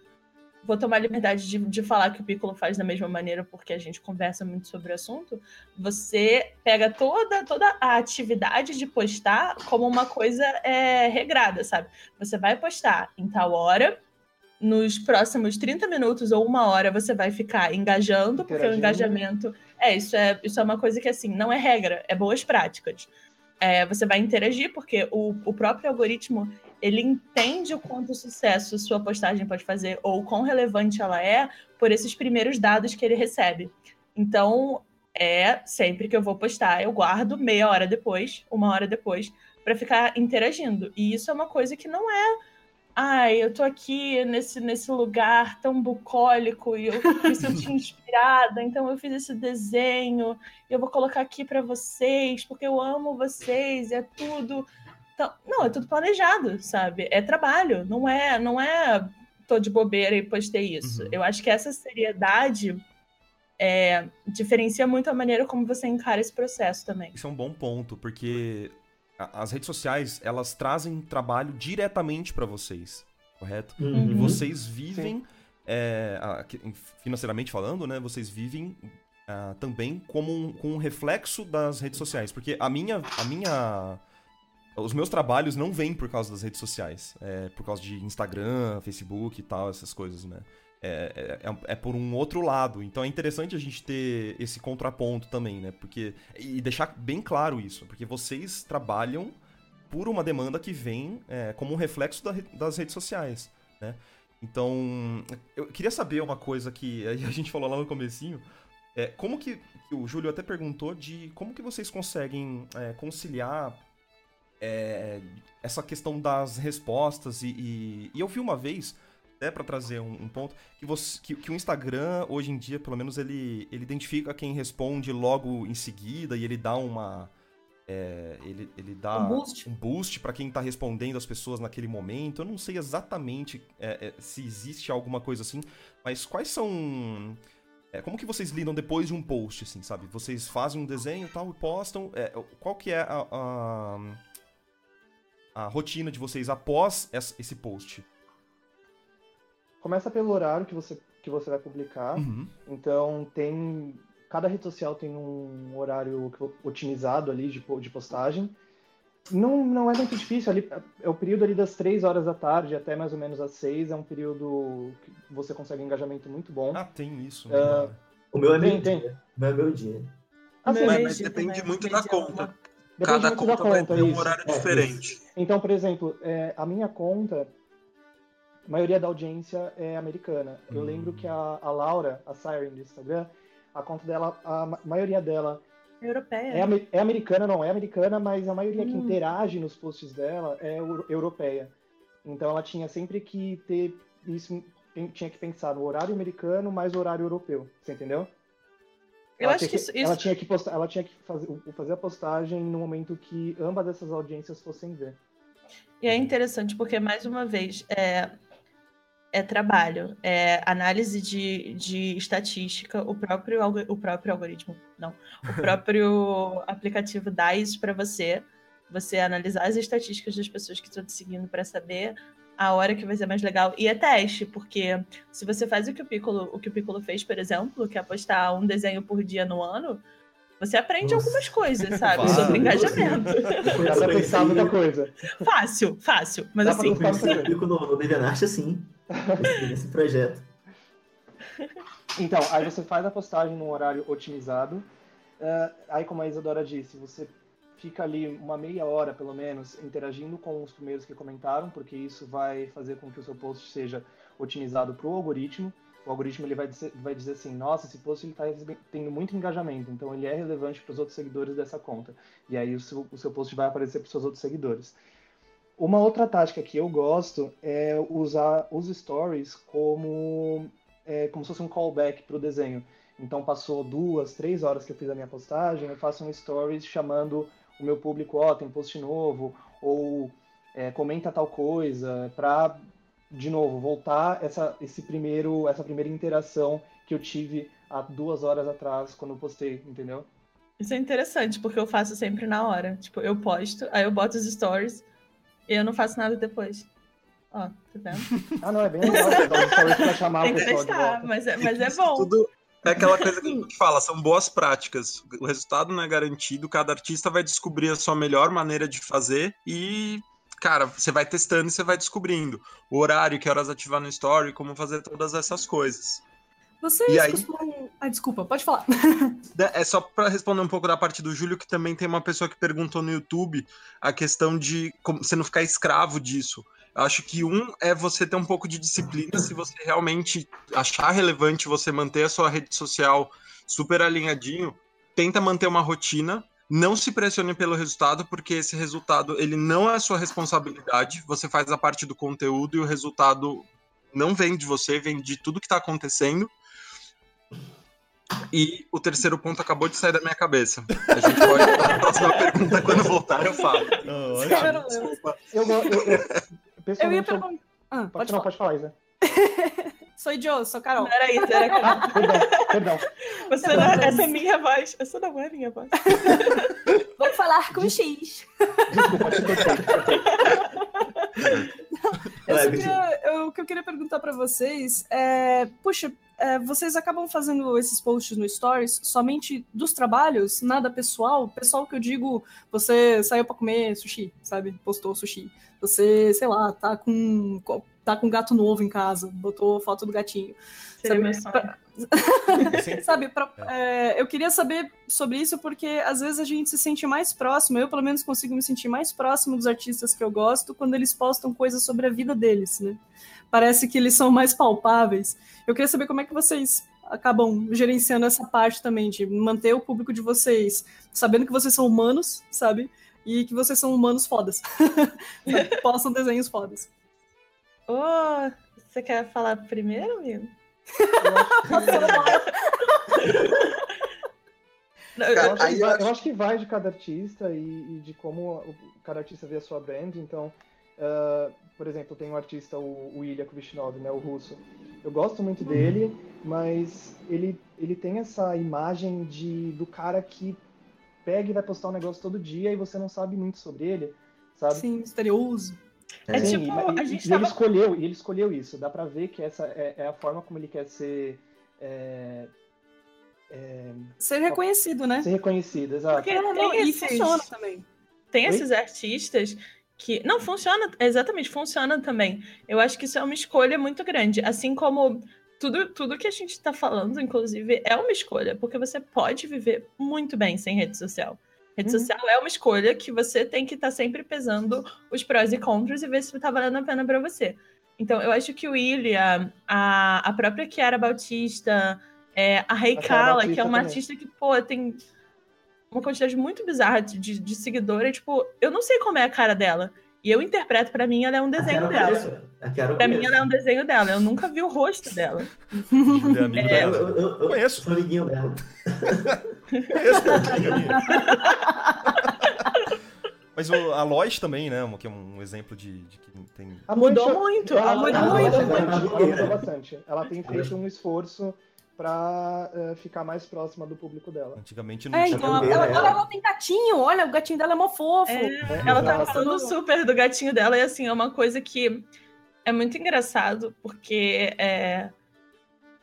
[0.67, 3.71] vou tomar a liberdade de, de falar que o Piccolo faz da mesma maneira, porque
[3.71, 5.41] a gente conversa muito sobre o assunto.
[5.79, 11.87] Você pega toda, toda a atividade de postar como uma coisa é, regrada, sabe?
[12.19, 13.97] Você vai postar em tal hora,
[14.59, 19.53] nos próximos 30 minutos ou uma hora você vai ficar engajando, porque o engajamento.
[19.79, 23.07] É, isso é, isso é uma coisa que assim, não é regra, é boas práticas
[23.59, 28.99] é, você vai interagir, porque o, o próprio algoritmo ele entende o quanto sucesso sua
[28.99, 33.71] postagem pode fazer ou quão relevante ela é por esses primeiros dados que ele recebe.
[34.15, 34.81] Então,
[35.19, 39.31] é sempre que eu vou postar, eu guardo meia hora depois, uma hora depois,
[39.63, 40.91] para ficar interagindo.
[40.95, 42.37] E isso é uma coisa que não é.
[42.99, 48.89] Ai, eu tô aqui nesse, nesse lugar tão bucólico e eu me senti inspirada, então
[48.89, 50.35] eu fiz esse desenho,
[50.67, 54.65] eu vou colocar aqui para vocês, porque eu amo vocês, é tudo.
[55.13, 57.07] Então, não, é tudo planejado, sabe?
[57.11, 59.07] É trabalho, não é, não é
[59.47, 61.03] tô de bobeira e postei isso.
[61.03, 61.09] Uhum.
[61.11, 62.83] Eu acho que essa seriedade
[63.59, 67.11] é, diferencia muito a maneira como você encara esse processo também.
[67.13, 68.71] Isso é um bom ponto, porque
[69.17, 73.05] as redes sociais, elas trazem trabalho diretamente para vocês,
[73.39, 73.75] correto?
[73.79, 74.11] Uhum.
[74.11, 75.23] E vocês vivem,
[75.65, 76.19] é,
[77.03, 77.99] financeiramente falando, né?
[77.99, 78.75] Vocês vivem
[79.27, 82.31] uh, também como um, com um reflexo das redes sociais.
[82.31, 83.99] Porque a minha, a minha
[84.75, 87.15] os meus trabalhos não vêm por causa das redes sociais.
[87.19, 90.39] É por causa de Instagram, Facebook e tal, essas coisas, né?
[90.87, 92.81] É, é, é, é, por um outro lado.
[92.81, 95.71] Então é interessante a gente ter esse contraponto também, né?
[95.71, 99.33] Porque, e deixar bem claro isso, porque vocês trabalham
[99.89, 103.95] por uma demanda que vem é, como um reflexo da, das redes sociais, né?
[104.41, 108.41] Então, eu queria saber uma coisa que a gente falou lá no comecinho,
[108.95, 109.59] é, como que,
[109.91, 113.77] o Júlio até perguntou de como que vocês conseguem é, conciliar
[114.59, 115.21] é,
[115.61, 118.95] essa questão das respostas e, e, e, eu vi uma vez
[119.37, 122.79] até para trazer um, um, ponto que, você, que, que, o Instagram hoje em dia
[122.79, 127.29] pelo menos ele, ele identifica quem responde logo em seguida e ele dá uma
[127.87, 131.87] é, ele, ele dá um boost, um boost para quem está respondendo as pessoas naquele
[131.87, 132.41] momento.
[132.41, 135.61] Eu não sei exatamente é, é, se existe alguma coisa assim,
[136.03, 137.37] mas quais são
[137.93, 140.05] é, como que vocês lidam depois de um post, assim, sabe?
[140.07, 142.11] Vocês fazem um desenho e tal e postam.
[142.13, 143.97] É, qual que é a, a,
[145.55, 148.03] a rotina de vocês após esse post?
[149.87, 152.17] Começa pelo horário que você, que você vai publicar.
[152.17, 152.45] Uhum.
[152.67, 153.97] Então, tem.
[154.29, 156.29] Cada rede social tem um horário
[156.61, 158.53] otimizado ali de, de postagem.
[159.31, 160.51] Não, não é muito difícil.
[160.51, 160.69] Ali,
[161.01, 163.91] é o período ali das 3 horas da tarde até mais ou menos às 6.
[163.91, 166.73] É um período que você consegue um engajamento muito bom.
[166.75, 167.47] Ah, tem isso.
[167.47, 167.89] Uh,
[168.33, 169.17] o meu é meio tem, dia.
[169.37, 170.03] O meu é meio dia.
[170.65, 172.53] Mas, mas depende muito da conta.
[172.97, 175.13] Depende Cada conta, conta vai ter um horário é, diferente.
[175.13, 175.27] Isso.
[175.37, 177.47] Então, por exemplo, é, a minha conta,
[178.67, 180.59] a maioria da audiência é americana.
[180.69, 180.83] Eu hum.
[180.83, 183.25] lembro que a, a, Laura, a Siren do Instagram,
[183.73, 185.61] a conta dela, a maioria dela
[186.01, 186.53] Europeia.
[186.53, 188.85] É, é, americana, não é americana, mas a maioria hum.
[188.85, 191.69] que interage nos posts dela é europeia.
[192.25, 194.63] Então ela tinha sempre que ter isso,
[195.13, 197.67] tinha que pensar no horário americano mais o horário europeu.
[197.81, 198.27] Você entendeu?
[199.39, 201.97] Eu ela acho que, isso, Ela tinha que, postar, ela tinha que fazer, fazer a
[201.97, 205.15] postagem no momento que ambas essas audiências fossem ver.
[206.01, 208.31] E é interessante porque, mais uma vez, é,
[209.37, 216.63] é trabalho, é análise de, de estatística, o próprio, o próprio algoritmo, não, o próprio
[216.67, 218.43] aplicativo dá isso para você,
[218.89, 222.15] você analisar as estatísticas das pessoas que estão te seguindo para saber
[222.57, 223.73] a hora que vai ser mais legal.
[223.77, 224.99] E é teste, porque
[225.31, 227.97] se você faz o que o Piccolo, o que o Piccolo fez, por exemplo, que
[227.97, 230.01] é postar um desenho por dia no ano,
[230.59, 231.27] você aprende Nossa.
[231.27, 232.23] algumas coisas, sabe?
[232.23, 232.43] Fácil.
[232.43, 233.41] Sobre engajamento.
[233.83, 235.13] Dá pra pensar muita coisa.
[235.43, 236.47] Fácil, fácil.
[236.55, 236.95] Mas Dá assim.
[236.95, 238.83] Pra eu fico no, no DeviantArt assim,
[239.69, 240.41] nesse projeto.
[242.19, 244.77] Então, aí você faz a postagem num horário otimizado.
[245.39, 247.27] Uh, aí, como a Isadora disse, você
[247.77, 252.25] fica ali uma meia hora, pelo menos, interagindo com os primeiros que comentaram, porque isso
[252.25, 254.03] vai fazer com que o seu post seja
[254.39, 255.71] otimizado para o algoritmo.
[256.05, 258.45] O algoritmo ele vai, dizer, vai dizer assim, nossa, esse post está
[258.91, 262.15] tendo muito engajamento, então ele é relevante para os outros seguidores dessa conta.
[262.49, 264.95] E aí o seu, o seu post vai aparecer para os seus outros seguidores.
[265.77, 270.71] Uma outra tática que eu gosto é usar os stories como,
[271.05, 272.83] é, como se fosse um callback para o desenho.
[273.19, 276.83] Então passou duas, três horas que eu fiz a minha postagem, eu faço um stories
[276.83, 277.47] chamando
[277.79, 280.31] o meu público, ó, oh, tem post novo, ou
[280.75, 282.75] é, comenta tal coisa, para
[283.29, 288.67] de novo voltar essa, esse primeiro, essa primeira interação que eu tive há duas horas
[288.67, 290.25] atrás quando eu postei, entendeu?
[290.79, 292.97] Isso é interessante, porque eu faço sempre na hora.
[292.99, 295.03] Tipo, eu posto, aí eu boto os stories
[295.67, 296.85] eu não faço nada depois.
[297.51, 298.19] Ó, tá vendo?
[298.61, 299.31] ah, não, é bem legal.
[299.71, 302.15] Stories pra chamar Tem que testar, mas é, mas é bom.
[302.15, 302.49] Tudo,
[302.85, 305.23] é aquela coisa que a gente fala, são boas práticas.
[305.39, 309.53] O resultado não é garantido, cada artista vai descobrir a sua melhor maneira de fazer
[309.65, 310.21] e,
[310.61, 314.53] cara, você vai testando e você vai descobrindo o horário, que horas ativar no story,
[314.53, 316.21] como fazer todas essas coisas.
[316.81, 317.31] Vocês e aí...
[317.31, 317.89] costumam...
[317.99, 318.85] Ah, desculpa, pode falar.
[319.73, 322.47] É só para responder um pouco da parte do Júlio, que também tem uma pessoa
[322.47, 323.65] que perguntou no YouTube
[323.99, 326.63] a questão de como você não ficar escravo disso.
[326.93, 331.67] Acho que um é você ter um pouco de disciplina, se você realmente achar relevante
[331.67, 333.31] você manter a sua rede social
[333.65, 334.75] super alinhadinho,
[335.15, 339.99] tenta manter uma rotina, não se pressione pelo resultado, porque esse resultado ele não é
[339.99, 343.63] sua responsabilidade, você faz a parte do conteúdo e o resultado
[344.13, 346.49] não vem de você, vem de tudo que está acontecendo.
[348.51, 350.83] E o terceiro ponto acabou de sair da minha cabeça.
[351.07, 353.85] A gente pode para a próxima pergunta quando voltar eu falo.
[354.05, 355.37] Oh, Desculpa.
[355.53, 357.63] Eu, eu, eu, Eu ia perguntar.
[357.89, 358.43] Ah, Pode, pode não, falar.
[358.43, 358.93] pode falar, Isa.
[360.17, 361.03] Sou Joe, sou Carol.
[361.03, 362.39] Não era isso, era Ah, perdão,
[362.71, 362.99] perdão.
[363.49, 364.95] Você não, essa é minha voz.
[364.97, 365.87] Essa não é minha voz.
[367.19, 368.45] Vou falar com X.
[368.91, 370.19] Desculpa, te cortei.
[372.47, 372.71] Eu Vitinho.
[372.71, 377.77] queria- eu- o que eu queria perguntar pra vocês é, puxa, é, vocês acabam fazendo
[377.77, 381.47] esses posts no Stories somente dos trabalhos, nada pessoal?
[381.49, 384.79] Pessoal que eu digo, você saiu pra comer sushi, sabe?
[384.85, 385.51] Postou sushi.
[385.81, 387.61] Você, sei lá, tá com
[388.05, 390.55] tá com um gato novo em casa, botou foto do gatinho.
[390.97, 391.51] Seria Sabe, meu sonho.
[391.51, 391.77] pra-
[393.03, 397.05] Sabe, pra- é, eu queria saber sobre isso porque às vezes a gente se sente
[397.07, 400.75] mais próximo, eu pelo menos consigo me sentir mais próximo dos artistas que eu gosto
[400.75, 402.95] quando eles postam coisas sobre a vida deles, né?
[403.49, 405.37] Parece que eles são mais palpáveis.
[405.65, 409.79] Eu queria saber como é que vocês acabam gerenciando essa parte também, de manter o
[409.79, 410.83] público de vocês
[411.13, 412.91] sabendo que vocês são humanos, sabe?
[413.25, 414.61] E que vocês são humanos fodas.
[415.81, 416.89] Postam desenhos fodas.
[417.87, 417.95] Ô,
[418.91, 420.47] você quer falar primeiro, amigo?
[425.17, 428.13] Eu acho, que vai, acho- eu acho que vai de cada artista e, e de
[428.13, 428.63] como
[429.03, 430.15] cada artista vê a sua brand.
[430.15, 430.51] Então,
[430.99, 434.57] ah, por exemplo, tem um artista, o, o Ilya Krishnov, né, o russo.
[435.03, 440.55] Eu gosto muito dele, mas ele, ele tem essa imagem de, do cara que
[441.25, 444.13] pega e vai postar um negócio todo dia e você não sabe muito sobre ele,
[444.55, 444.75] sabe?
[444.75, 445.77] Sim, misterioso.
[446.27, 448.77] É Sim, tipo, e, a gente e tava- ele escolheu, e ele escolheu isso.
[448.77, 451.39] Dá pra ver que essa é, é a forma como ele quer ser,
[451.81, 452.47] é,
[453.49, 455.21] é, Ser reconhecido, né?
[455.21, 456.17] ser reconhecido, exato.
[456.17, 457.85] Porque Não, não, tem e funciona também.
[458.31, 458.55] Tem Oi?
[458.55, 459.57] esses artistas
[459.97, 460.21] que.
[460.25, 462.43] Não, funciona, exatamente, funciona também.
[462.67, 464.41] Eu acho que isso é uma escolha muito grande.
[464.41, 465.23] Assim como
[465.59, 469.87] tudo, tudo que a gente está falando, inclusive, é uma escolha, porque você pode viver
[469.97, 471.37] muito bem sem rede social.
[471.77, 471.99] Rede Uhum.
[471.99, 476.01] social é uma escolha que você tem que estar sempre pesando os prós e contras
[476.01, 477.55] e ver se tá valendo a pena para você.
[477.99, 481.99] Então, eu acho que o Ilha, a, a própria Chiara Bautista,
[482.35, 483.87] é, a Rei A Chiara Kala, que é uma também.
[483.87, 484.95] artista que, pô, tem
[485.91, 488.09] uma quantidade muito bizarra de, de, de seguidora.
[488.09, 489.91] e, Tipo, eu não sei como é a cara dela.
[490.23, 492.07] E eu interpreto, pra mim, ela é um desenho dela.
[492.07, 492.31] conheço.
[492.59, 494.11] A Quero Pra mim, ela é um desenho dela.
[494.11, 495.45] Eu nunca vi o rosto dela.
[496.35, 496.97] É amigo É, Eu, dela.
[496.97, 497.81] eu, eu, eu Conheço.
[497.83, 498.53] sou amiguinho dela.
[499.71, 500.87] Minha.
[503.57, 504.87] Mas o, a Lois também, né?
[504.99, 506.79] Que é um exemplo de, de que tem.
[506.87, 507.75] A Mudou muito.
[507.75, 508.55] Ela, Mudou ela, muito.
[508.55, 509.99] ela, ela mudou bastante.
[510.07, 511.51] Ela tem feito um esforço
[511.97, 514.57] pra eh, ficar mais próxima do público dela.
[514.59, 515.37] Antigamente não É, tinha.
[515.37, 515.85] então, ela, dela.
[515.87, 518.31] ela, ela tem gatinho, olha, o gatinho dela é mó fofo.
[518.31, 518.83] É, né?
[518.85, 519.33] ela tá Exato.
[519.33, 520.77] falando super do gatinho dela.
[520.77, 522.03] E, assim, é uma coisa que
[522.63, 524.53] é muito engraçado, porque...
[524.59, 525.09] É...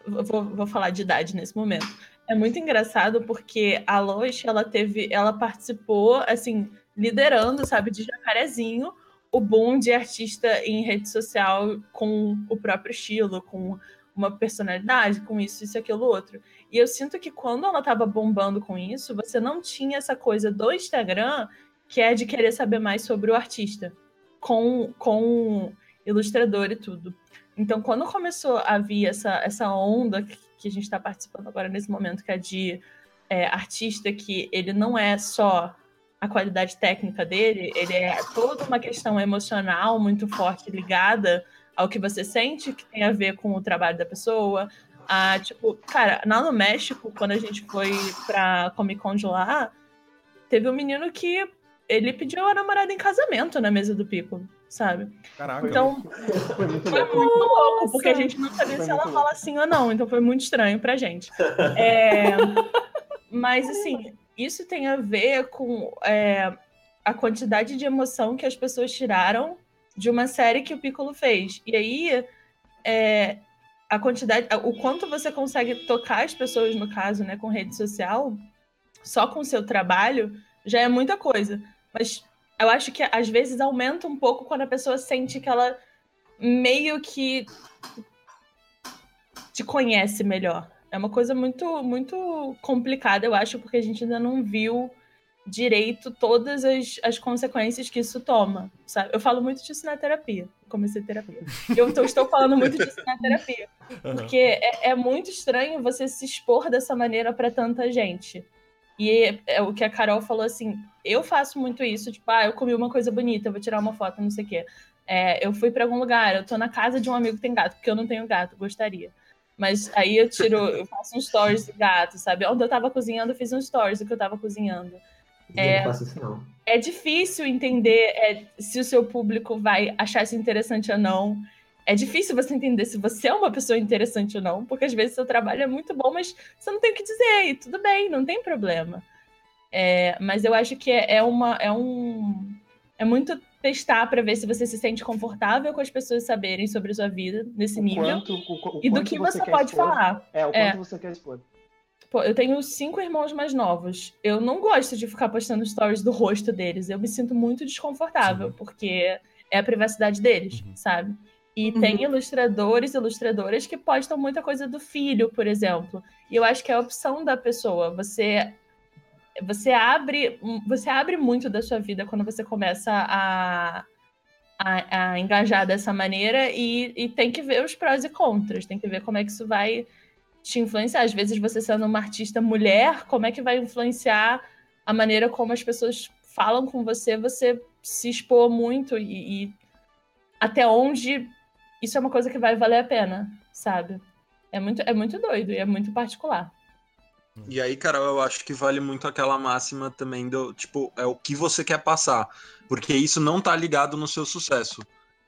[0.07, 1.87] Vou, vou falar de idade nesse momento.
[2.29, 5.09] É muito engraçado porque a Lois, ela teve...
[5.11, 8.93] Ela participou, assim, liderando, sabe, de Jacarezinho,
[9.31, 13.79] o boom de artista em rede social com o próprio estilo, com
[14.15, 16.41] uma personalidade, com isso, isso, aquilo, outro.
[16.71, 20.53] E eu sinto que quando ela tava bombando com isso, você não tinha essa coisa
[20.53, 21.49] do Instagram
[21.89, 23.93] que é de querer saber mais sobre o artista,
[24.41, 25.73] com, com
[26.07, 27.15] ilustrador e tudo.
[27.57, 31.69] Então, quando começou a vir essa, essa onda que, que a gente está participando agora
[31.69, 32.81] nesse momento, que é de
[33.29, 35.77] é, artista que ele não é só
[36.19, 41.45] a qualidade técnica dele, ele é toda uma questão emocional muito forte ligada
[41.77, 44.69] ao que você sente, que tem a ver com o trabalho da pessoa.
[45.07, 47.91] Ah, tipo, cara, lá no México, quando a gente foi
[48.27, 49.71] pra Comic Con de lá,
[50.49, 51.47] teve um menino que
[51.87, 55.09] ele pediu a namorada em casamento na mesa do Piccolo, sabe?
[55.39, 55.69] Caraca.
[55.69, 56.03] Então,
[56.57, 57.17] Foi muito foi louco.
[57.17, 60.05] muito louco, porque a gente não sabia Foi se ela fala sim ou não, então
[60.09, 61.31] foi muito estranho pra gente.
[61.79, 62.37] É,
[63.31, 66.53] mas, assim, isso tem a ver com é,
[67.05, 69.57] a quantidade de emoção que as pessoas tiraram
[69.97, 71.63] de uma série que o Piccolo fez.
[71.65, 72.25] E aí,
[72.85, 73.39] é,
[73.89, 78.37] a quantidade, o quanto você consegue tocar as pessoas, no caso, né, com rede social,
[79.05, 80.33] só com o seu trabalho,
[80.67, 81.63] já é muita coisa.
[81.93, 82.25] Mas
[82.59, 85.79] eu acho que às vezes aumenta um pouco quando a pessoa sente que ela
[86.39, 87.47] meio que
[89.53, 90.71] te conhece melhor.
[90.91, 94.91] É uma coisa muito, muito complicada, eu acho, porque a gente ainda não viu
[95.47, 99.11] direito todas as, as consequências que isso toma, sabe?
[99.13, 100.49] Eu falo muito disso na terapia.
[100.69, 101.43] comecei terapia.
[101.77, 103.69] Eu tô, estou falando muito disso na terapia.
[104.01, 108.45] Porque é, é muito estranho você se expor dessa maneira para tanta gente.
[108.99, 112.47] E é, é, o que a Carol falou assim: eu faço muito isso, tipo, ah,
[112.47, 114.67] eu comi uma coisa bonita, eu vou tirar uma foto, não sei o quê.
[115.07, 117.55] É, eu fui para algum lugar, eu tô na casa de um amigo que tem
[117.55, 119.11] gato, porque eu não tenho gato, gostaria.
[119.57, 122.47] Mas aí eu tiro, eu faço um stories do gato, sabe?
[122.47, 124.97] Onde eu tava cozinhando, eu fiz um stories do que eu tava cozinhando.
[125.57, 125.93] É, não
[126.67, 131.37] é difícil entender é, se o seu público vai achar isso interessante ou não.
[131.87, 135.15] É difícil você entender se você é uma pessoa interessante ou não, porque às vezes
[135.15, 138.09] seu trabalho é muito bom, mas você não tem o que dizer, e tudo bem,
[138.09, 139.03] não tem problema.
[139.71, 142.55] É, mas eu acho que é, é, uma, é um.
[142.97, 146.93] É muito testar para ver se você se sente confortável com as pessoas saberem sobre
[146.93, 148.05] a sua vida nesse o nível.
[148.05, 149.89] Quanto, o, o e do que você, você pode expor.
[149.89, 150.29] falar.
[150.33, 150.77] É, o quanto é.
[150.77, 151.41] você quer expor.
[152.09, 154.15] Pô, eu tenho cinco irmãos mais novos.
[154.23, 156.89] Eu não gosto de ficar postando stories do rosto deles.
[156.89, 158.57] Eu me sinto muito desconfortável, Sim.
[158.57, 159.19] porque
[159.51, 160.77] é a privacidade deles, uhum.
[160.77, 161.17] sabe?
[161.57, 161.81] E uhum.
[161.81, 166.03] tem ilustradores e ilustradoras que postam muita coisa do filho, por exemplo.
[166.31, 167.95] E eu acho que é a opção da pessoa.
[167.95, 168.53] Você
[169.43, 173.85] você abre você abre muito da sua vida quando você começa a,
[174.59, 178.79] a, a engajar dessa maneira e, e tem que ver os prós e contras, tem
[178.79, 179.87] que ver como é que isso vai
[180.43, 181.03] te influenciar.
[181.03, 184.41] Às vezes, você sendo uma artista mulher, como é que vai influenciar
[184.87, 189.55] a maneira como as pessoas falam com você, você se expor muito e, e
[190.39, 191.29] até onde
[191.85, 194.01] isso é uma coisa que vai valer a pena, sabe?
[194.51, 196.53] É muito, é muito doido e é muito particular.
[197.49, 201.17] E aí, Carol, eu acho que vale muito aquela máxima também do, tipo, é o
[201.17, 202.29] que você quer passar,
[202.69, 204.81] porque isso não tá ligado no seu sucesso.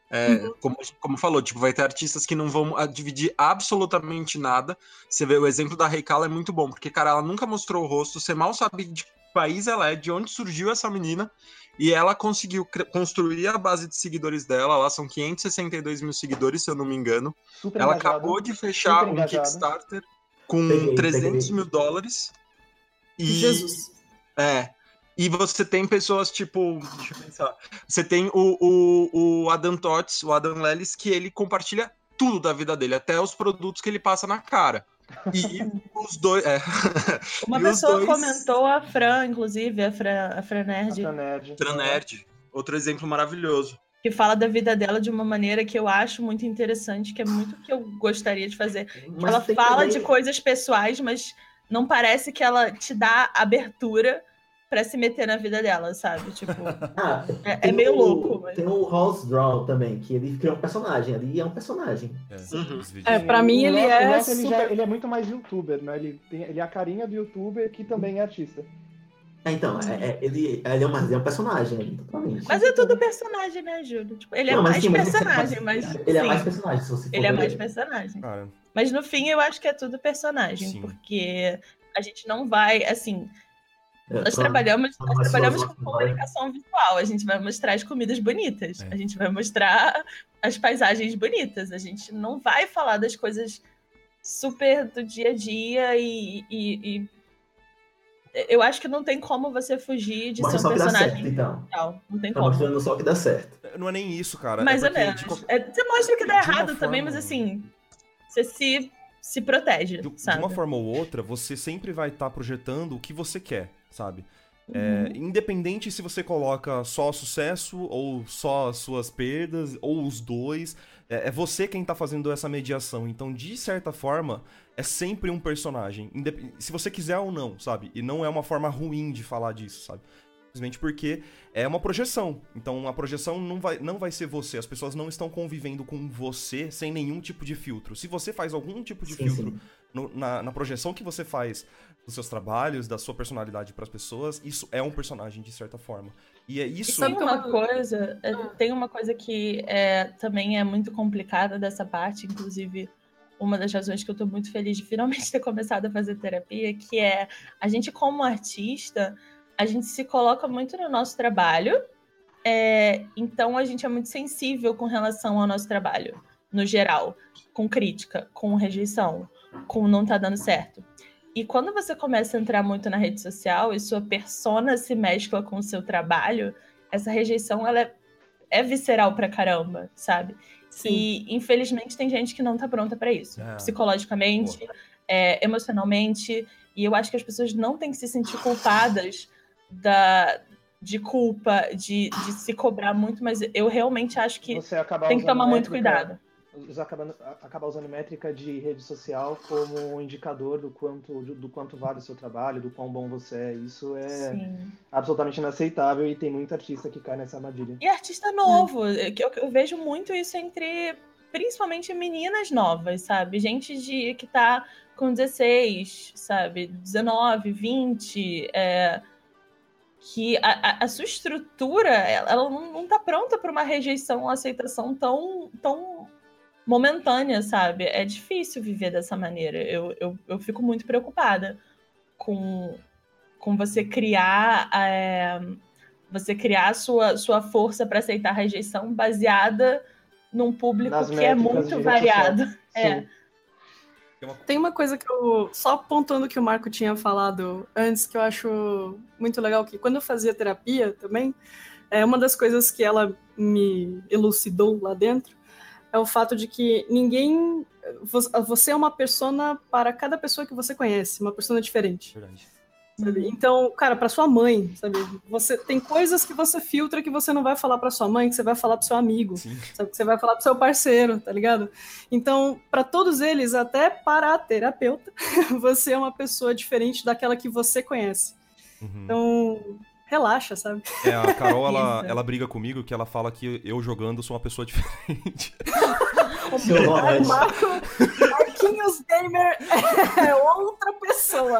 [0.09, 0.55] É, uhum.
[0.61, 4.79] como, como falou, tipo, vai ter artistas que não vão ah, dividir absolutamente nada.
[5.11, 7.89] Você vê o exemplo da Reikala é muito bom, porque, cara, ela nunca mostrou o
[7.89, 11.31] rosto, você mal sabe de que país ela é, de onde surgiu essa menina,
[11.79, 16.71] e ela conseguiu construir a base de seguidores dela, lá são 562 mil seguidores, se
[16.71, 17.35] eu não me engano.
[17.61, 18.17] Super ela engajado.
[18.17, 20.03] acabou de fechar um Kickstarter
[20.47, 21.55] com peguei, 300 peguei.
[21.55, 22.33] mil dólares.
[23.19, 23.91] E, Jesus.
[24.37, 24.71] É,
[25.17, 26.79] e você tem pessoas tipo.
[26.97, 27.57] Deixa eu pensar.
[27.87, 32.53] Você tem o, o, o Adam Tots, o Adam Lelis, que ele compartilha tudo da
[32.53, 34.87] vida dele, até os produtos que ele passa na cara.
[35.33, 35.63] E,
[35.95, 36.45] os dois.
[36.45, 36.61] É.
[37.47, 38.07] Uma pessoa dois...
[38.07, 40.93] comentou a Fran, inclusive, a Fran, a Fran Nerd.
[40.93, 41.55] A Fran Nerd.
[41.59, 42.27] Fran Nerd.
[42.53, 43.79] Outro exemplo maravilhoso.
[44.03, 47.25] Que fala da vida dela de uma maneira que eu acho muito interessante, que é
[47.25, 48.87] muito o que eu gostaria de fazer.
[49.09, 49.89] Mas ela fala também...
[49.89, 51.35] de coisas pessoais, mas
[51.69, 54.23] não parece que ela te dá abertura
[54.77, 56.31] pra se meter na vida dela, sabe?
[56.33, 56.53] Tipo,
[56.99, 58.41] ah, é, é, meio o, louco.
[58.43, 58.57] Mas...
[58.57, 62.11] Tem o House Draw também, que ele criou um personagem ali, é um personagem.
[62.31, 62.81] É, uhum.
[63.07, 64.21] é pra mim ele é.
[64.21, 64.39] super...
[64.39, 65.97] ele, já, ele, é muito mais youtuber, né?
[65.97, 68.63] Ele, tem, ele é a carinha do youtuber que também é artista.
[69.47, 72.45] É, então, é, é, ele, ele, é uma, ele é um personagem ali, totalmente.
[72.47, 74.19] Mas é tudo personagem, né, Júlio?
[74.19, 75.95] Tipo, ele é Não, mais sim, personagem, mas.
[76.07, 78.21] Ele é mais personagem, se você Ele é mais personagem.
[78.23, 80.81] Ah, mas no fim eu acho que é tudo personagem, sim.
[80.83, 81.59] porque
[81.97, 83.31] a gente não vai, assim,
[84.11, 86.97] é, nós trabalhamos, nós trabalhamos com comunicação visual.
[86.97, 88.89] A gente vai mostrar as comidas bonitas, é.
[88.93, 90.05] a gente vai mostrar
[90.41, 91.73] as paisagens bonitas.
[91.73, 93.61] A gente não vai falar das coisas
[94.23, 97.09] super do dia a dia e, e, e...
[98.49, 102.03] eu acho que não tem como você fugir de Mostra ser um personagem certo, então.
[102.09, 102.51] Não tem tá como.
[102.51, 103.59] mostrando só que dá certo.
[103.77, 104.63] Não é nem isso, cara.
[104.63, 105.21] Mais é ou menos.
[105.21, 105.45] De...
[105.49, 107.05] É, você mostra que dá errado também, forma...
[107.05, 107.65] mas assim,
[108.29, 109.97] você se se protege.
[109.97, 113.41] De, de, uma forma ou outra, você sempre vai estar tá projetando o que você
[113.41, 114.25] quer sabe?
[114.73, 115.29] É, uhum.
[115.29, 120.77] Independente se você coloca só sucesso ou só suas perdas ou os dois,
[121.09, 123.07] é, é, você quem tá fazendo essa mediação.
[123.07, 124.43] Então, de certa forma,
[124.77, 126.11] é sempre um personagem,
[126.59, 127.93] se você quiser ou não, sabe?
[127.95, 130.03] E não é uma forma ruim de falar disso, sabe?
[130.57, 132.41] Simplesmente porque é uma projeção.
[132.55, 134.57] Então a projeção não vai, não vai ser você.
[134.57, 137.95] As pessoas não estão convivendo com você sem nenhum tipo de filtro.
[137.95, 139.61] Se você faz algum tipo de sim, filtro sim.
[139.93, 141.67] No, na, na projeção que você faz
[142.07, 145.77] dos seus trabalhos, da sua personalidade para as pessoas, isso é um personagem de certa
[145.77, 146.13] forma.
[146.49, 147.05] E é isso.
[147.05, 151.85] E tem uma coisa, é, tem uma coisa que é, também é muito complicada dessa
[151.85, 152.89] parte, inclusive
[153.41, 156.73] uma das razões que eu estou muito feliz de finalmente ter começado a fazer terapia,
[156.75, 157.27] que é
[157.61, 159.17] a gente como artista,
[159.59, 161.83] a gente se coloca muito no nosso trabalho,
[162.45, 167.17] é, então a gente é muito sensível com relação ao nosso trabalho, no geral,
[167.53, 169.29] com crítica, com rejeição,
[169.67, 170.85] com não tá dando certo.
[171.37, 175.43] E quando você começa a entrar muito na rede social e sua persona se mescla
[175.43, 176.55] com o seu trabalho,
[176.91, 177.93] essa rejeição ela é,
[178.51, 180.35] é visceral pra caramba, sabe?
[180.71, 180.89] Sim.
[180.89, 183.57] E infelizmente tem gente que não tá pronta para isso, é.
[183.57, 184.67] psicologicamente,
[185.07, 186.49] é, emocionalmente.
[186.75, 189.29] E eu acho que as pessoas não têm que se sentir culpadas
[189.71, 190.41] da,
[190.81, 194.59] de culpa, de, de se cobrar muito, mas eu realmente acho que
[195.07, 196.19] tem que tomar muito cuidado
[196.79, 202.03] acaba, acaba usando métrica de rede social como indicador do quanto, do quanto vale o
[202.03, 203.55] seu trabalho, do quão bom você é.
[203.55, 204.73] Isso é Sim.
[204.91, 207.77] absolutamente inaceitável e tem muito artista que cai nessa armadilha.
[207.81, 209.13] E artista novo, é.
[209.19, 210.97] eu, eu vejo muito isso entre
[211.31, 213.39] principalmente meninas novas, sabe?
[213.39, 214.65] Gente de que tá
[214.97, 216.69] com 16, sabe?
[216.69, 219.03] 19, 20, é,
[220.01, 224.95] que a, a, sua estrutura ela, ela não, está pronta para uma rejeição, uma aceitação
[224.95, 226.09] tão, tão
[226.67, 227.85] momentânea, sabe?
[227.85, 229.59] É difícil viver dessa maneira.
[229.63, 231.59] Eu, eu, eu fico muito preocupada
[232.19, 232.77] com,
[233.39, 235.41] com você criar é,
[236.11, 239.85] você criar sua, sua força para aceitar a rejeição baseada
[240.33, 242.43] num público Nas que é muito variado.
[242.75, 243.07] É.
[244.47, 245.51] Tem uma coisa que eu.
[245.53, 249.97] Só apontando que o Marco tinha falado antes, que eu acho muito legal, que quando
[249.97, 251.35] eu fazia terapia também,
[251.91, 255.37] é uma das coisas que ela me elucidou lá dentro
[255.97, 257.67] é o fato de que ninguém.
[258.47, 262.15] Você é uma persona para cada pessoa que você conhece, uma persona diferente.
[262.15, 262.49] Verdade.
[262.99, 263.29] Sabe?
[263.29, 264.99] Então, cara, para sua mãe, sabe?
[265.29, 268.35] Você tem coisas que você filtra que você não vai falar para sua mãe, que
[268.35, 269.91] você vai falar para seu amigo, sabe?
[269.91, 271.71] que você vai falar para seu parceiro, tá ligado?
[272.11, 275.13] Então, para todos eles, até para a terapeuta,
[275.61, 278.35] você é uma pessoa diferente daquela que você conhece.
[278.81, 279.05] Uhum.
[279.05, 280.83] Então, relaxa, sabe?
[281.05, 284.41] É, a Carol, ela, ela briga comigo que ela fala que eu jogando sou uma
[284.43, 285.55] pessoa diferente.
[286.59, 286.91] Seu
[287.27, 287.67] Marco,
[288.31, 289.59] Marquinhos Gamer
[290.25, 291.59] é outra pessoa.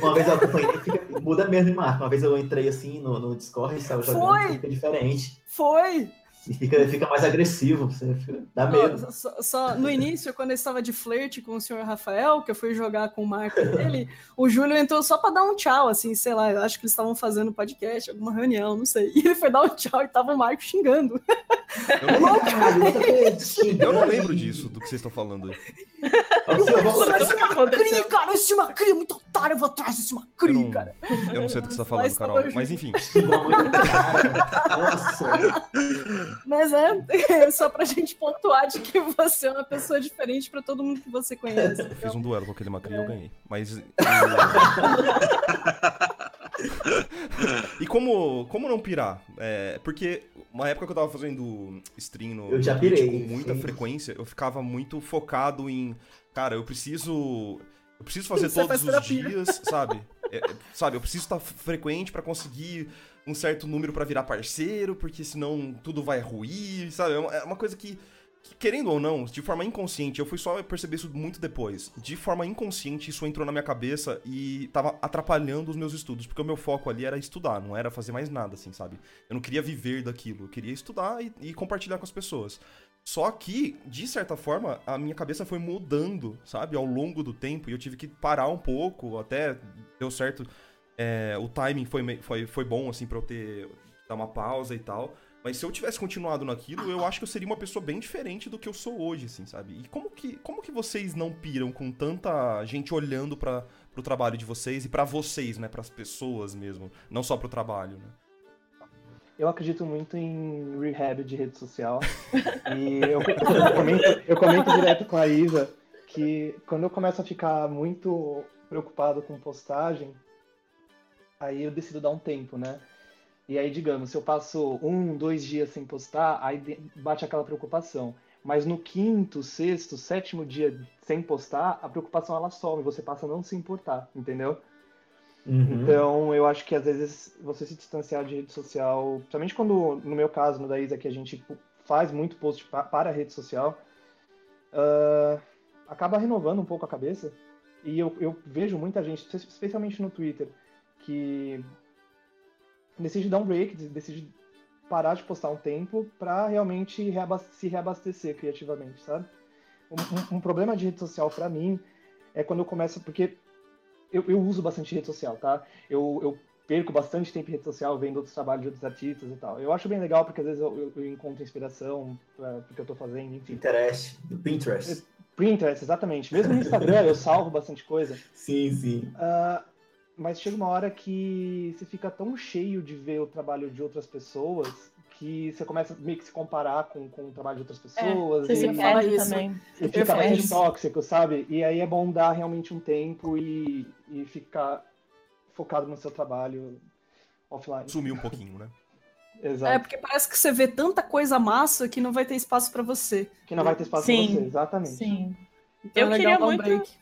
[0.00, 2.04] uma vez eu acompanhei, fica, muda mesmo, Marco.
[2.04, 4.52] Uma vez eu entrei assim no, no Discord e estava jogando, Foi.
[4.52, 5.42] fica diferente.
[5.44, 6.08] Foi!
[6.48, 8.16] E fica, fica mais agressivo, você
[8.54, 9.12] dá medo.
[9.12, 12.54] Só, só, no início, quando eu estava de flerte com o senhor Rafael, que eu
[12.54, 16.14] fui jogar com o Marco dele, o Júlio entrou só para dar um tchau, assim,
[16.16, 19.12] sei lá, eu acho que eles estavam fazendo podcast, alguma reunião, não sei.
[19.22, 21.20] E ele foi dar um tchau e tava o Marco xingando.
[22.00, 22.36] Eu não,
[23.86, 25.54] eu não lembro disso, do que vocês estão falando.
[27.54, 30.94] Macri, cara, esse Macri é muito otário, eu vou atrás desse Macri, cara.
[31.32, 32.92] Eu não sei do que você tá falando, Carol, mas enfim.
[34.68, 35.68] Nossa.
[36.46, 40.62] Mas é, é só pra gente pontuar de que você é uma pessoa diferente pra
[40.62, 41.82] todo mundo que você conhece.
[41.82, 43.06] Eu fiz um duelo com aquele Macri e eu é.
[43.06, 43.30] ganhei.
[43.48, 43.76] Mas.
[47.80, 49.22] e como, como não pirar?
[49.38, 53.54] É, porque uma época que eu tava fazendo stream no eu já pirei, com muita
[53.54, 53.60] sim.
[53.60, 55.96] frequência, eu ficava muito focado em.
[56.34, 57.60] Cara, eu preciso.
[57.98, 60.02] Eu preciso fazer Você todos os dias, sabe?
[60.32, 60.40] É,
[60.72, 62.88] sabe, eu preciso estar frequente para conseguir
[63.26, 67.14] um certo número para virar parceiro, porque senão tudo vai ruir, sabe?
[67.14, 67.98] É uma é coisa que,
[68.42, 71.92] que, querendo ou não, de forma inconsciente, eu fui só perceber isso muito depois.
[71.96, 76.42] De forma inconsciente, isso entrou na minha cabeça e tava atrapalhando os meus estudos, porque
[76.42, 78.98] o meu foco ali era estudar, não era fazer mais nada, assim, sabe?
[79.30, 82.60] Eu não queria viver daquilo, eu queria estudar e, e compartilhar com as pessoas.
[83.04, 87.68] Só que, de certa forma, a minha cabeça foi mudando, sabe, ao longo do tempo,
[87.68, 89.58] e eu tive que parar um pouco, até
[89.98, 90.46] deu certo
[90.96, 93.68] é, o timing foi, foi, foi bom, assim, pra eu ter
[94.08, 95.14] dar uma pausa e tal.
[95.44, 98.48] Mas se eu tivesse continuado naquilo, eu acho que eu seria uma pessoa bem diferente
[98.48, 99.80] do que eu sou hoje, assim, sabe?
[99.80, 104.38] E como que, como que vocês não piram com tanta gente olhando para pro trabalho
[104.38, 105.68] de vocês e para vocês, né?
[105.68, 108.04] Para as pessoas mesmo, não só pro trabalho, né?
[109.38, 111.98] Eu acredito muito em rehab de rede social.
[112.76, 115.74] e eu, eu, comento, eu comento direto com a Isa
[116.06, 120.14] que quando eu começo a ficar muito preocupado com postagem,
[121.44, 122.80] aí eu decido dar um tempo, né?
[123.48, 128.14] E aí, digamos, se eu passo um, dois dias sem postar, aí bate aquela preocupação.
[128.44, 133.28] Mas no quinto, sexto, sétimo dia sem postar, a preocupação ela some, você passa a
[133.28, 134.58] não se importar, entendeu?
[135.44, 135.82] Uhum.
[135.82, 140.14] Então, eu acho que às vezes você se distanciar de rede social, principalmente quando, no
[140.16, 141.44] meu caso, no da Isa, que a gente
[141.84, 143.76] faz muito post para a rede social,
[144.72, 145.40] uh,
[145.88, 147.32] acaba renovando um pouco a cabeça.
[147.84, 150.48] E eu, eu vejo muita gente, especialmente no Twitter,
[151.02, 151.64] que
[152.98, 154.32] decide dar um break, decide
[154.88, 157.10] parar de postar um tempo para realmente
[157.52, 159.24] se reabastecer criativamente, sabe?
[159.90, 161.78] Um, um, um problema de rede social para mim
[162.34, 163.36] é quando eu começo, porque
[164.12, 165.62] eu, eu, uso bastante rede social, tá?
[165.88, 169.36] Eu, eu, perco bastante tempo em rede social vendo outros trabalhos de outros artistas e
[169.36, 169.60] tal.
[169.60, 172.86] Eu acho bem legal porque às vezes eu, eu encontro inspiração para o que eu
[172.86, 173.54] tô fazendo, enfim.
[173.54, 175.04] Pinterest, do Pinterest.
[175.36, 176.32] Pinterest, exatamente.
[176.32, 178.16] Mesmo no Instagram eu salvo bastante coisa.
[178.34, 179.12] Sim, sim.
[179.16, 179.62] Uh,
[180.22, 184.06] mas chega uma hora que você fica tão cheio de ver o trabalho de outras
[184.06, 187.82] pessoas que você começa meio que se comparar com, com o trabalho de outras é,
[187.82, 188.48] pessoas.
[188.48, 189.60] É, você e, fala isso também.
[189.80, 191.46] E fica mais tóxico, sabe?
[191.48, 194.84] E aí é bom dar realmente um tempo e, e ficar,
[195.52, 196.80] focado no seu trabalho
[197.50, 197.88] offline.
[197.88, 198.68] Sumiu um pouquinho, né?
[199.42, 199.72] Exato.
[199.72, 202.82] É, porque parece que você vê tanta coisa massa que não vai ter espaço para
[202.82, 203.28] você.
[203.46, 204.96] Que não vai ter espaço para você, exatamente.
[204.96, 205.36] Sim.
[205.84, 206.70] Então, eu é queria muito.
[206.70, 207.01] Um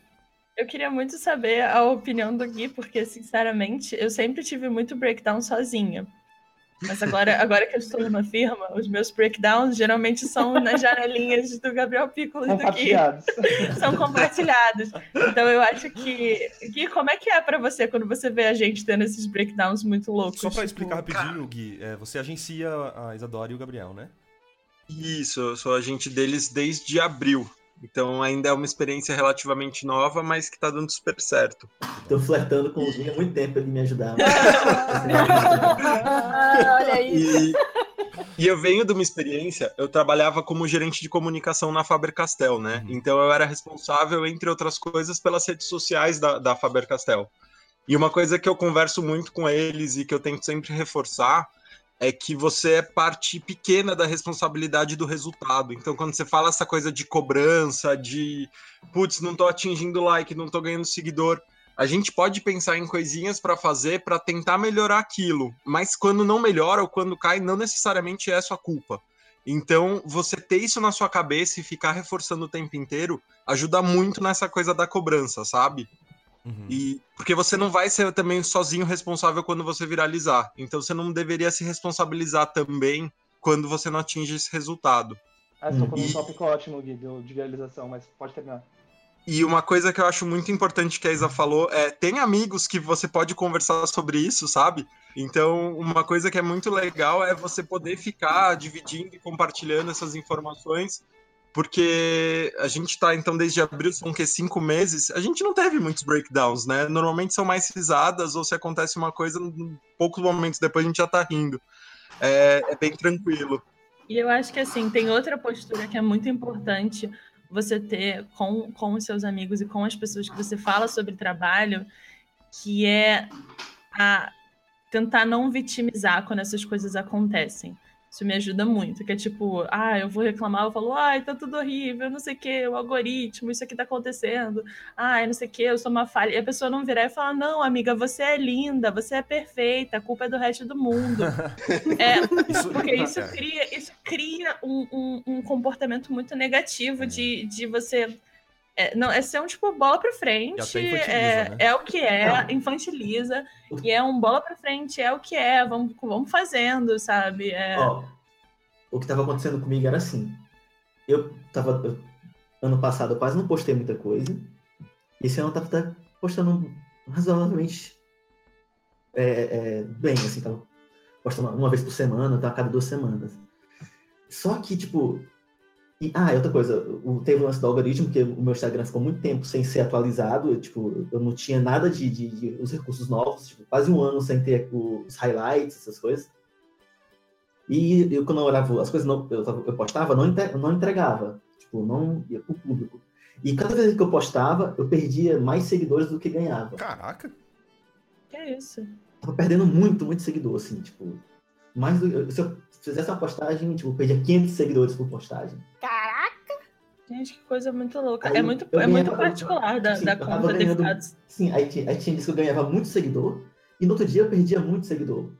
[0.56, 5.40] eu queria muito saber a opinião do Gui, porque, sinceramente, eu sempre tive muito breakdown
[5.40, 6.06] sozinha.
[6.82, 11.58] Mas agora, agora que eu estou numa firma, os meus breakdowns geralmente são nas janelinhas
[11.58, 12.90] do Gabriel Piccolo e do Gui.
[13.78, 14.90] São compartilhados.
[15.14, 16.50] Então eu acho que.
[16.70, 19.84] Gui, como é que é para você quando você vê a gente tendo esses breakdowns
[19.84, 20.40] muito loucos?
[20.40, 20.82] Só para tipo...
[20.82, 24.08] explicar rapidinho, Gui, é, você agencia a Isadora e o Gabriel, né?
[24.88, 27.48] Isso, eu sou agente deles desde abril.
[27.82, 31.68] Então ainda é uma experiência relativamente nova, mas que tá dando super certo.
[32.08, 34.14] Tô flertando com o Gui há muito tempo ele me ajudar.
[36.76, 37.14] Olha aí.
[37.16, 37.52] E,
[38.38, 42.84] e, eu venho de uma experiência, eu trabalhava como gerente de comunicação na Faber-Castell, né?
[42.86, 42.96] Uhum.
[42.96, 47.26] Então eu era responsável, entre outras coisas, pelas redes sociais da, da Faber-Castell.
[47.88, 51.48] E uma coisa que eu converso muito com eles e que eu tento sempre reforçar
[52.00, 55.74] é que você é parte pequena da responsabilidade do resultado.
[55.74, 58.48] Então, quando você fala essa coisa de cobrança, de
[58.90, 61.38] putz, não tô atingindo like, não tô ganhando seguidor,
[61.76, 66.38] a gente pode pensar em coisinhas para fazer para tentar melhorar aquilo, mas quando não
[66.38, 69.00] melhora ou quando cai, não necessariamente é sua culpa.
[69.46, 74.22] Então, você ter isso na sua cabeça e ficar reforçando o tempo inteiro ajuda muito
[74.22, 75.88] nessa coisa da cobrança, sabe?
[76.44, 76.66] Uhum.
[76.68, 80.50] E porque você não vai ser também sozinho responsável quando você viralizar.
[80.56, 85.16] Então você não deveria se responsabilizar também quando você não atinge esse resultado.
[85.60, 88.62] Ah, estou com um tópico ótimo, Gui, de viralização, mas pode terminar.
[89.26, 92.66] E uma coisa que eu acho muito importante que a Isa falou é: tem amigos
[92.66, 94.86] que você pode conversar sobre isso, sabe?
[95.14, 100.14] Então, uma coisa que é muito legal é você poder ficar dividindo e compartilhando essas
[100.14, 101.02] informações
[101.52, 105.78] porque a gente tá, então, desde abril, são que cinco meses, a gente não teve
[105.80, 106.88] muitos breakdowns, né?
[106.88, 109.40] Normalmente são mais risadas, ou se acontece uma coisa,
[109.98, 111.60] poucos momentos depois a gente já tá rindo.
[112.20, 113.62] É, é bem tranquilo.
[114.08, 117.10] E eu acho que, assim, tem outra postura que é muito importante
[117.50, 121.16] você ter com, com os seus amigos e com as pessoas que você fala sobre
[121.16, 121.84] trabalho,
[122.62, 123.28] que é
[123.98, 124.32] a
[124.90, 127.76] tentar não vitimizar quando essas coisas acontecem.
[128.10, 131.32] Isso me ajuda muito, que é tipo, ah, eu vou reclamar, eu falo, ai, tá
[131.32, 134.64] tudo horrível, não sei o que, o algoritmo, isso aqui tá acontecendo,
[134.96, 136.34] ai, não sei o que, eu sou uma falha.
[136.34, 139.98] E a pessoa não virar e falar, não, amiga, você é linda, você é perfeita,
[139.98, 141.22] a culpa é do resto do mundo.
[142.00, 142.26] é,
[142.72, 148.18] porque isso cria, isso cria um, um, um comportamento muito negativo de, de você
[148.80, 151.56] é, não, é ser um tipo bola pra frente, é, né?
[151.58, 153.44] é o que é, infantiliza,
[153.82, 157.50] e é um bola pra frente, é o que é, vamos, vamos fazendo, sabe?
[157.50, 157.78] É...
[157.78, 158.02] Ó,
[158.90, 160.34] o que tava acontecendo comigo era assim,
[161.06, 161.98] eu tava, eu,
[162.62, 164.34] ano passado eu quase não postei muita coisa,
[165.22, 166.70] esse ano eu tava postando
[167.08, 167.94] razoavelmente
[169.12, 170.62] é, é, bem, assim, tava
[171.22, 173.38] postando uma vez por semana, tava a cada duas semanas.
[174.28, 175.20] Só que, tipo,
[176.02, 179.02] e, ah, outra coisa, o, teve o lance do algoritmo, que o meu Instagram ficou
[179.02, 182.72] muito tempo sem ser atualizado, eu, tipo, eu não tinha nada de, de, de, os
[182.72, 186.30] recursos novos, tipo, quase um ano sem ter os highlights, essas coisas.
[187.68, 190.26] E eu, quando eu olhava as coisas não, eu, eu postava, não,
[190.58, 192.98] não entregava, tipo, não ia pro público.
[193.44, 196.76] E cada vez que eu postava, eu perdia mais seguidores do que ganhava.
[196.76, 197.30] Caraca!
[198.30, 198.86] Que é isso?
[199.20, 201.18] Tava perdendo muito, muito seguidor, assim, tipo,
[201.74, 205.58] mais do, se eu fizesse uma postagem, tipo, perdia 500 seguidores por postagem.
[205.80, 206.30] Caraca!
[207.08, 208.28] Gente, que coisa muito louca.
[208.28, 211.96] Aí é muito, é muito particular da, sim, da conta ganhando, de Sim, aí, aí
[211.96, 213.42] tinha disso que eu ganhava muito seguidor,
[213.80, 215.30] e no outro dia eu perdia muito seguidor.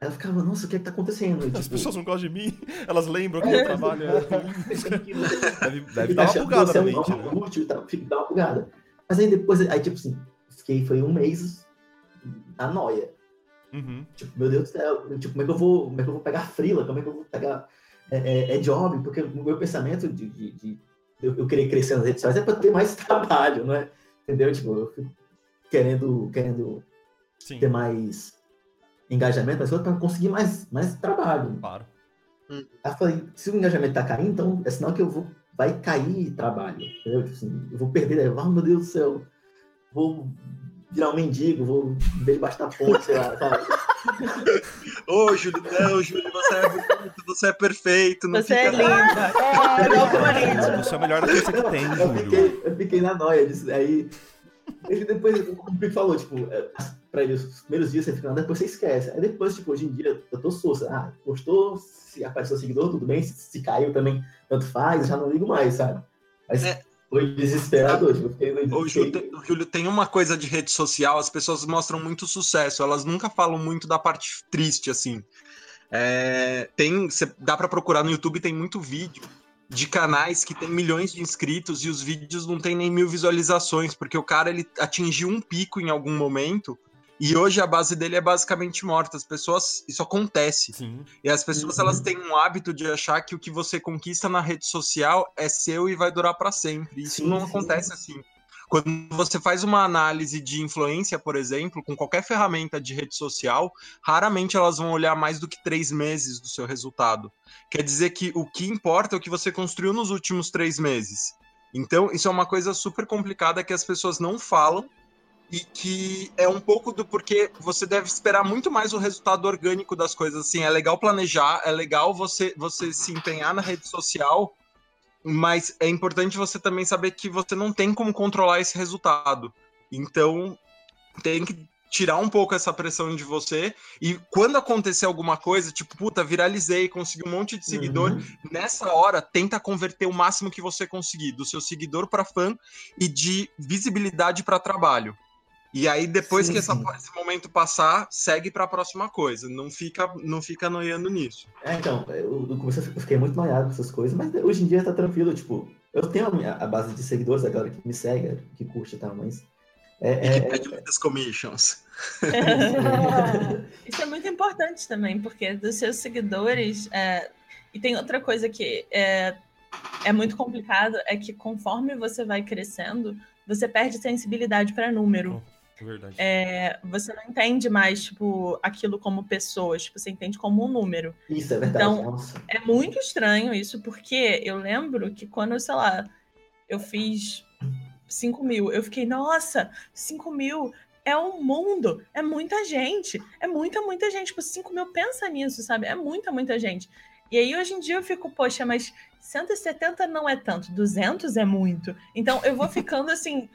[0.00, 1.44] Ela ficava, nossa, o que é que tá acontecendo?
[1.44, 1.70] As tipo...
[1.70, 4.06] pessoas não gostam de mim, elas lembram que eu trabalho.
[4.10, 7.30] É deve, deve dar uma bugada na mente, né?
[7.32, 8.68] Útil, tá, dá uma bugada.
[9.08, 10.18] Mas aí depois, aí tipo assim,
[10.50, 11.66] fiquei, foi um mês
[12.58, 13.15] na noia.
[13.76, 14.06] Uhum.
[14.16, 16.14] Tipo, meu Deus do céu, tipo, como é que eu vou, como é que eu
[16.14, 16.86] vou pegar frila?
[16.86, 17.68] Como é que eu vou pegar
[18.10, 19.02] é, é, é job?
[19.02, 20.78] Porque o meu pensamento de, de, de
[21.22, 23.90] eu, eu, querer crescer nas redes sociais é para ter mais trabalho, não é?
[24.22, 24.50] Entendeu?
[24.50, 25.12] Tipo, eu fico
[25.70, 26.82] querendo, querendo
[27.38, 27.58] Sim.
[27.58, 28.34] ter mais
[29.10, 31.58] engajamento, mas para conseguir mais, mais trabalho.
[31.60, 31.84] Claro.
[32.48, 35.80] Aí eu falei, se o engajamento tá caindo, então é sinal que eu vou, vai
[35.80, 37.22] cair trabalho, entendeu?
[37.24, 39.26] Tipo assim, eu vou perder, oh, meu Deus do céu,
[39.92, 40.28] vou
[40.96, 43.66] virar um mendigo, vou ver debaixo da ponte, sei lá, sabe?
[45.06, 48.30] Ô, Júlio, não, Júlio, você é bonito, você é perfeito.
[48.30, 49.32] você é linda.
[49.78, 53.46] É, não, você é a melhor artista que tem, eu fiquei, eu fiquei na noia
[53.46, 53.70] disso.
[53.70, 54.08] Aí,
[54.88, 56.68] ele depois, o Pico falou, tipo, é,
[57.12, 59.10] pra ele, os primeiros dias você fica, depois você esquece.
[59.10, 60.88] Aí depois, tipo, hoje em dia, eu tô sussa.
[60.90, 63.22] Ah, postou, se apareceu seguidor, tudo bem.
[63.22, 66.02] Se, se caiu também, tanto faz, já não ligo mais, sabe?
[66.48, 68.16] Mas, é Foi desesperador.
[68.72, 73.30] O Júlio, tem uma coisa de rede social, as pessoas mostram muito sucesso, elas nunca
[73.30, 75.22] falam muito da parte triste, assim.
[75.90, 79.22] É, tem, cê, dá para procurar no YouTube, tem muito vídeo
[79.68, 83.94] de canais que tem milhões de inscritos e os vídeos não tem nem mil visualizações,
[83.94, 86.78] porque o cara ele atingiu um pico em algum momento
[87.18, 89.16] e hoje a base dele é basicamente morta.
[89.16, 89.84] As pessoas.
[89.88, 90.72] Isso acontece.
[90.72, 91.04] Sim.
[91.24, 91.84] E as pessoas uhum.
[91.84, 95.48] elas têm um hábito de achar que o que você conquista na rede social é
[95.48, 97.02] seu e vai durar para sempre.
[97.02, 97.46] Isso sim, não sim.
[97.46, 98.22] acontece assim.
[98.68, 103.72] Quando você faz uma análise de influência, por exemplo, com qualquer ferramenta de rede social,
[104.02, 107.30] raramente elas vão olhar mais do que três meses do seu resultado.
[107.70, 111.32] Quer dizer que o que importa é o que você construiu nos últimos três meses.
[111.72, 114.88] Então, isso é uma coisa super complicada que as pessoas não falam
[115.50, 119.94] e que é um pouco do porque você deve esperar muito mais o resultado orgânico
[119.94, 120.46] das coisas.
[120.46, 124.52] Assim, é legal planejar, é legal você, você se empenhar na rede social,
[125.22, 129.52] mas é importante você também saber que você não tem como controlar esse resultado.
[129.90, 130.58] Então,
[131.22, 131.56] tem que
[131.88, 133.72] tirar um pouco essa pressão de você
[134.02, 138.22] e quando acontecer alguma coisa, tipo, puta, viralizei, consegui um monte de seguidor, uhum.
[138.50, 142.58] nessa hora tenta converter o máximo que você conseguir do seu seguidor para fã
[142.98, 145.16] e de visibilidade para trabalho.
[145.78, 149.46] E aí, depois sim, que essa, esse momento passar, segue para a próxima coisa.
[149.46, 151.46] Não fica, não fica noiando nisso.
[151.62, 154.66] É, então, eu, no começo eu fiquei muito noiado com essas coisas, mas hoje em
[154.66, 155.34] dia tá tranquilo.
[155.34, 158.64] Tipo, eu tenho a, minha, a base de seguidores, a galera que me segue, que
[158.64, 159.44] curte e tal, mas.
[160.00, 161.84] É, e é, que pede muitas commissions.
[163.86, 166.88] Isso é muito importante também, porque dos seus seguidores.
[166.90, 167.30] É...
[167.74, 169.36] E tem outra coisa que é,
[170.06, 173.14] é muito complicado: é que conforme você vai crescendo,
[173.46, 175.42] você perde sensibilidade para número.
[175.84, 176.16] Verdade.
[176.18, 181.14] É, você não entende mais, tipo, aquilo como pessoas, tipo, você entende como um número.
[181.28, 181.84] Isso é verdade.
[181.84, 182.42] Então, Nossa.
[182.48, 186.08] é muito estranho isso, porque eu lembro que quando, sei lá,
[186.68, 187.44] eu fiz
[188.08, 190.72] 5 mil, eu fiquei, nossa, 5 mil
[191.04, 194.28] é um mundo, é muita gente, é muita, muita gente.
[194.28, 195.86] Tipo, 5 mil, pensa nisso, sabe?
[195.86, 196.90] É muita, muita gente.
[197.30, 198.92] E aí, hoje em dia, eu fico, poxa, mas
[199.26, 201.96] 170 não é tanto, 200 é muito.
[202.14, 203.48] Então eu vou ficando assim,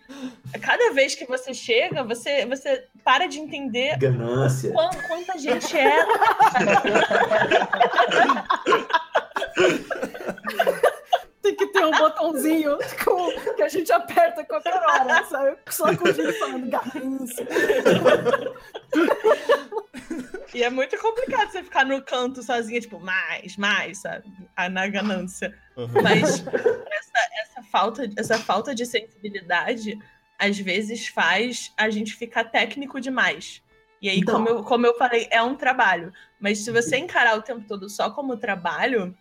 [0.61, 4.73] cada vez que você chega, você você para de entender ganância.
[4.73, 6.05] Quanta, quanta gente é.
[11.41, 15.57] Tem que ter um botãozinho com, que a gente aperta qualquer hora, sabe?
[15.69, 17.47] Só com o gente falando ganância.
[20.53, 24.31] E é muito complicado você ficar no canto sozinha, tipo, mais, mais, sabe?
[24.71, 25.57] Na ganância.
[25.77, 25.87] Uhum.
[26.01, 29.97] Mas essa, essa, falta, essa falta de sensibilidade,
[30.37, 33.63] às vezes, faz a gente ficar técnico demais.
[34.01, 34.35] E aí, então...
[34.35, 36.11] como, eu, como eu falei, é um trabalho.
[36.39, 39.15] Mas se você encarar o tempo todo só como trabalho,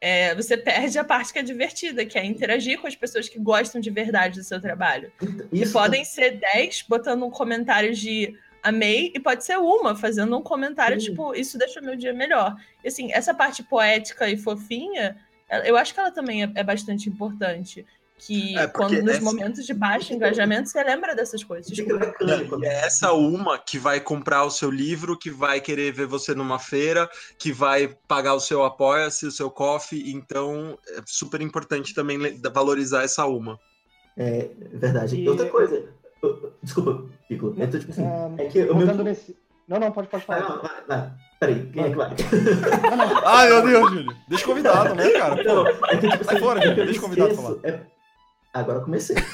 [0.00, 3.38] é, você perde a parte que é divertida, que é interagir com as pessoas que
[3.38, 5.12] gostam de verdade do seu trabalho.
[5.22, 5.70] Então, isso...
[5.70, 10.42] E podem ser 10 botando um comentário de amei, e pode ser uma fazendo um
[10.42, 11.10] comentário, Sim.
[11.10, 12.56] tipo, isso deixa meu dia melhor.
[12.82, 15.16] E assim, essa parte poética e fofinha,
[15.64, 17.84] eu acho que ela também é, é bastante importante.
[18.16, 19.24] Que é quando nos essa...
[19.24, 21.70] momentos de baixo engajamento, você lembra dessas coisas.
[21.70, 21.92] Tipo...
[22.62, 26.34] É, é essa uma que vai comprar o seu livro, que vai querer ver você
[26.34, 30.12] numa feira, que vai pagar o seu apoia-se, o seu coffee.
[30.12, 32.18] Então, é super importante também
[32.54, 33.58] valorizar essa uma.
[34.16, 35.16] É verdade.
[35.16, 35.28] E...
[35.28, 35.84] Outra coisa,
[36.62, 37.54] Desculpa, Pico.
[37.58, 38.86] É, tipo assim, é, é que eu meu...
[39.04, 39.36] nesse...
[39.66, 40.40] Não, não, pode, pode falar.
[40.40, 41.12] Ah, não, vai, vai.
[41.40, 42.10] Peraí, quem é que vai?
[43.24, 44.16] Ai, meu Deus, Júlio.
[44.28, 45.42] Deixa convidado, né, cara?
[45.42, 46.84] Não, é que, tipo, Sai assim, fora, é Júlio.
[46.84, 47.56] Deixa convidado falar.
[47.62, 47.80] É...
[48.52, 49.16] Agora eu comecei.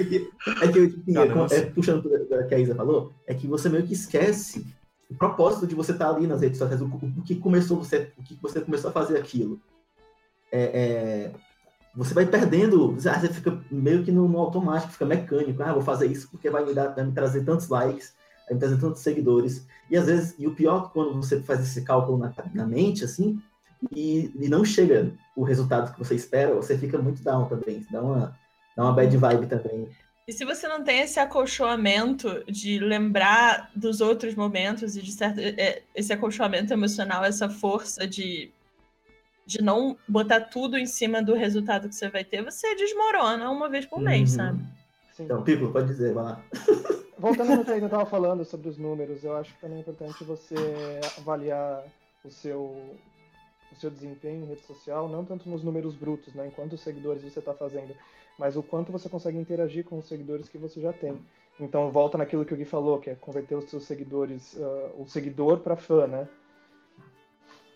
[0.00, 0.30] é que,
[0.62, 3.86] é que tipo, assim, é, puxando o que a Isa falou, é que você meio
[3.86, 4.66] que esquece
[5.10, 8.22] o propósito de você estar ali nas redes sociais, o, o que começou você, o
[8.22, 9.60] que você começou a fazer aquilo.
[10.50, 11.32] É, é,
[11.94, 15.62] você vai perdendo, você fica meio que no, no, automático, fica mecânico.
[15.62, 18.14] Ah, vou fazer isso porque vai me, dar, vai me trazer tantos likes,
[18.46, 19.66] vai me trazer tantos seguidores.
[19.90, 23.04] E às vezes, e o pior é quando você faz esse cálculo na, na mente,
[23.04, 23.40] assim,
[23.94, 28.02] e, e, não chega o resultado que você espera, você fica muito down também, dá
[28.02, 28.38] uma,
[28.76, 29.88] dá uma bad vibe também.
[30.28, 35.40] E se você não tem esse acolchoamento de lembrar dos outros momentos e de certo,
[35.40, 38.52] é, esse acolchoamento emocional, essa força de
[39.50, 43.68] de não botar tudo em cima do resultado que você vai ter, você desmorona uma
[43.68, 44.36] vez por mês, uhum.
[44.36, 44.64] sabe?
[45.12, 45.24] Sim.
[45.24, 46.44] Então, Pico, pode dizer, vai lá.
[47.18, 50.22] Voltando no que eu estava falando sobre os números, eu acho que também é importante
[50.22, 50.54] você
[51.18, 51.84] avaliar
[52.24, 56.50] o seu, o seu desempenho em rede social, não tanto nos números brutos, né, em
[56.50, 57.92] quantos seguidores você está fazendo,
[58.38, 61.18] mas o quanto você consegue interagir com os seguidores que você já tem.
[61.58, 65.06] Então, volta naquilo que o Gui falou, que é converter os seus seguidores, uh, o
[65.08, 66.28] seguidor para fã, né?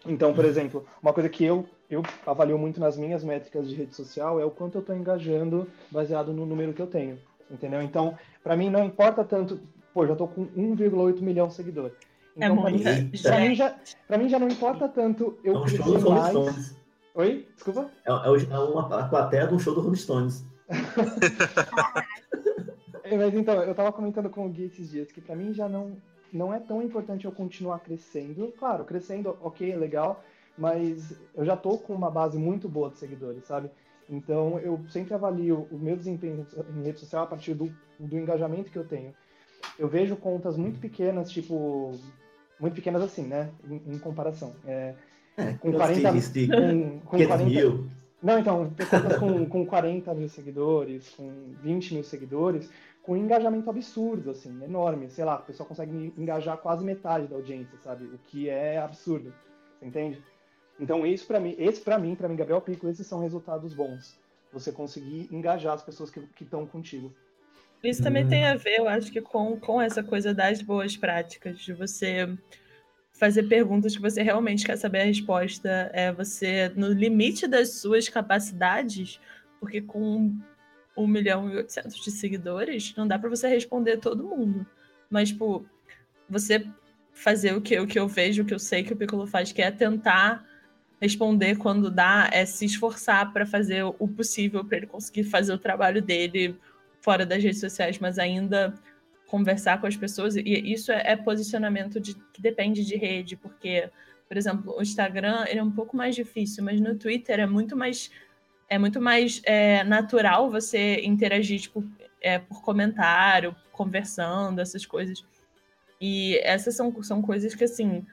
[0.07, 3.95] Então, por exemplo, uma coisa que eu, eu avalio muito nas minhas métricas de rede
[3.95, 7.19] social é o quanto eu estou engajando baseado no número que eu tenho,
[7.51, 7.81] entendeu?
[7.81, 9.59] Então, para mim não importa tanto,
[9.95, 11.97] pô, já estou com 1,8 milhão de seguidores.
[12.37, 13.75] É Então, é para mim, pra mim, já,
[14.07, 16.29] pra mim já não importa tanto eu É um show do Rolling mais.
[16.31, 16.77] Stones.
[17.15, 17.49] Oi?
[17.55, 17.91] Desculpa?
[18.05, 20.45] É, é o- é uma a plateia de um show do Rolling Stones.
[23.03, 25.69] É, Mas então, eu tava comentando com o Gui esses dias que pra mim já
[25.69, 25.97] não,
[26.35, 28.53] não é tão importante eu continuar crescendo.
[28.59, 30.23] Claro, crescendo, ok, legal,
[30.59, 33.71] mas eu já tô com uma base muito boa de seguidores, sabe?
[34.11, 38.71] Então eu sempre avalio o meu desempenho em rede social a partir do, do engajamento
[38.71, 39.15] que eu tenho.
[39.79, 41.93] Eu vejo contas muito pequenas, tipo.
[42.61, 43.51] Muito pequenas assim, né?
[43.69, 44.55] Em, em comparação.
[44.67, 44.95] É,
[45.37, 47.91] É, Com com 40 40 de com, com 500 40, mil.
[48.23, 52.71] não, então, contas com, com 40 mil seguidores, com 20 mil seguidores,
[53.05, 55.11] com engajamento absurdo, assim, enorme.
[55.11, 58.07] Sei lá, o pessoal consegue engajar quase metade da audiência, sabe?
[58.07, 59.33] O que é absurdo.
[59.79, 60.23] Você entende?
[60.81, 64.19] Então, isso para mim, esse para mim, para mim, Gabriel Pico, esses são resultados bons.
[64.53, 67.13] Você conseguir engajar as pessoas que estão contigo.
[67.83, 68.29] Isso também Hum.
[68.29, 72.27] tem a ver, eu acho que com, com essa coisa das boas práticas, de você
[73.13, 78.09] fazer perguntas que você realmente quer saber a resposta, é você, no limite das suas
[78.09, 79.21] capacidades,
[79.61, 80.37] porque com
[80.97, 84.67] 1 milhão e 800 de seguidores, não dá para você responder todo mundo.
[85.11, 85.67] Mas, tipo,
[86.29, 86.67] você
[87.13, 89.53] fazer o que, o que eu vejo, o que eu sei que o Piccolo faz,
[89.53, 90.45] que é tentar
[91.01, 95.59] responder quando dá, é se esforçar para fazer o possível para ele conseguir fazer o
[95.59, 96.57] trabalho dele
[97.01, 98.75] fora das redes sociais, mas ainda
[99.27, 100.37] conversar com as pessoas.
[100.37, 103.91] E isso é, é posicionamento de, que depende de rede, porque,
[104.27, 107.77] por exemplo, o Instagram ele é um pouco mais difícil, mas no Twitter é muito
[107.77, 108.11] mais
[108.75, 111.85] é muito mais é, natural você interagir tipo,
[112.21, 115.25] é, por comentário, conversando, essas coisas.
[116.01, 118.05] E essas são, são coisas que, assim,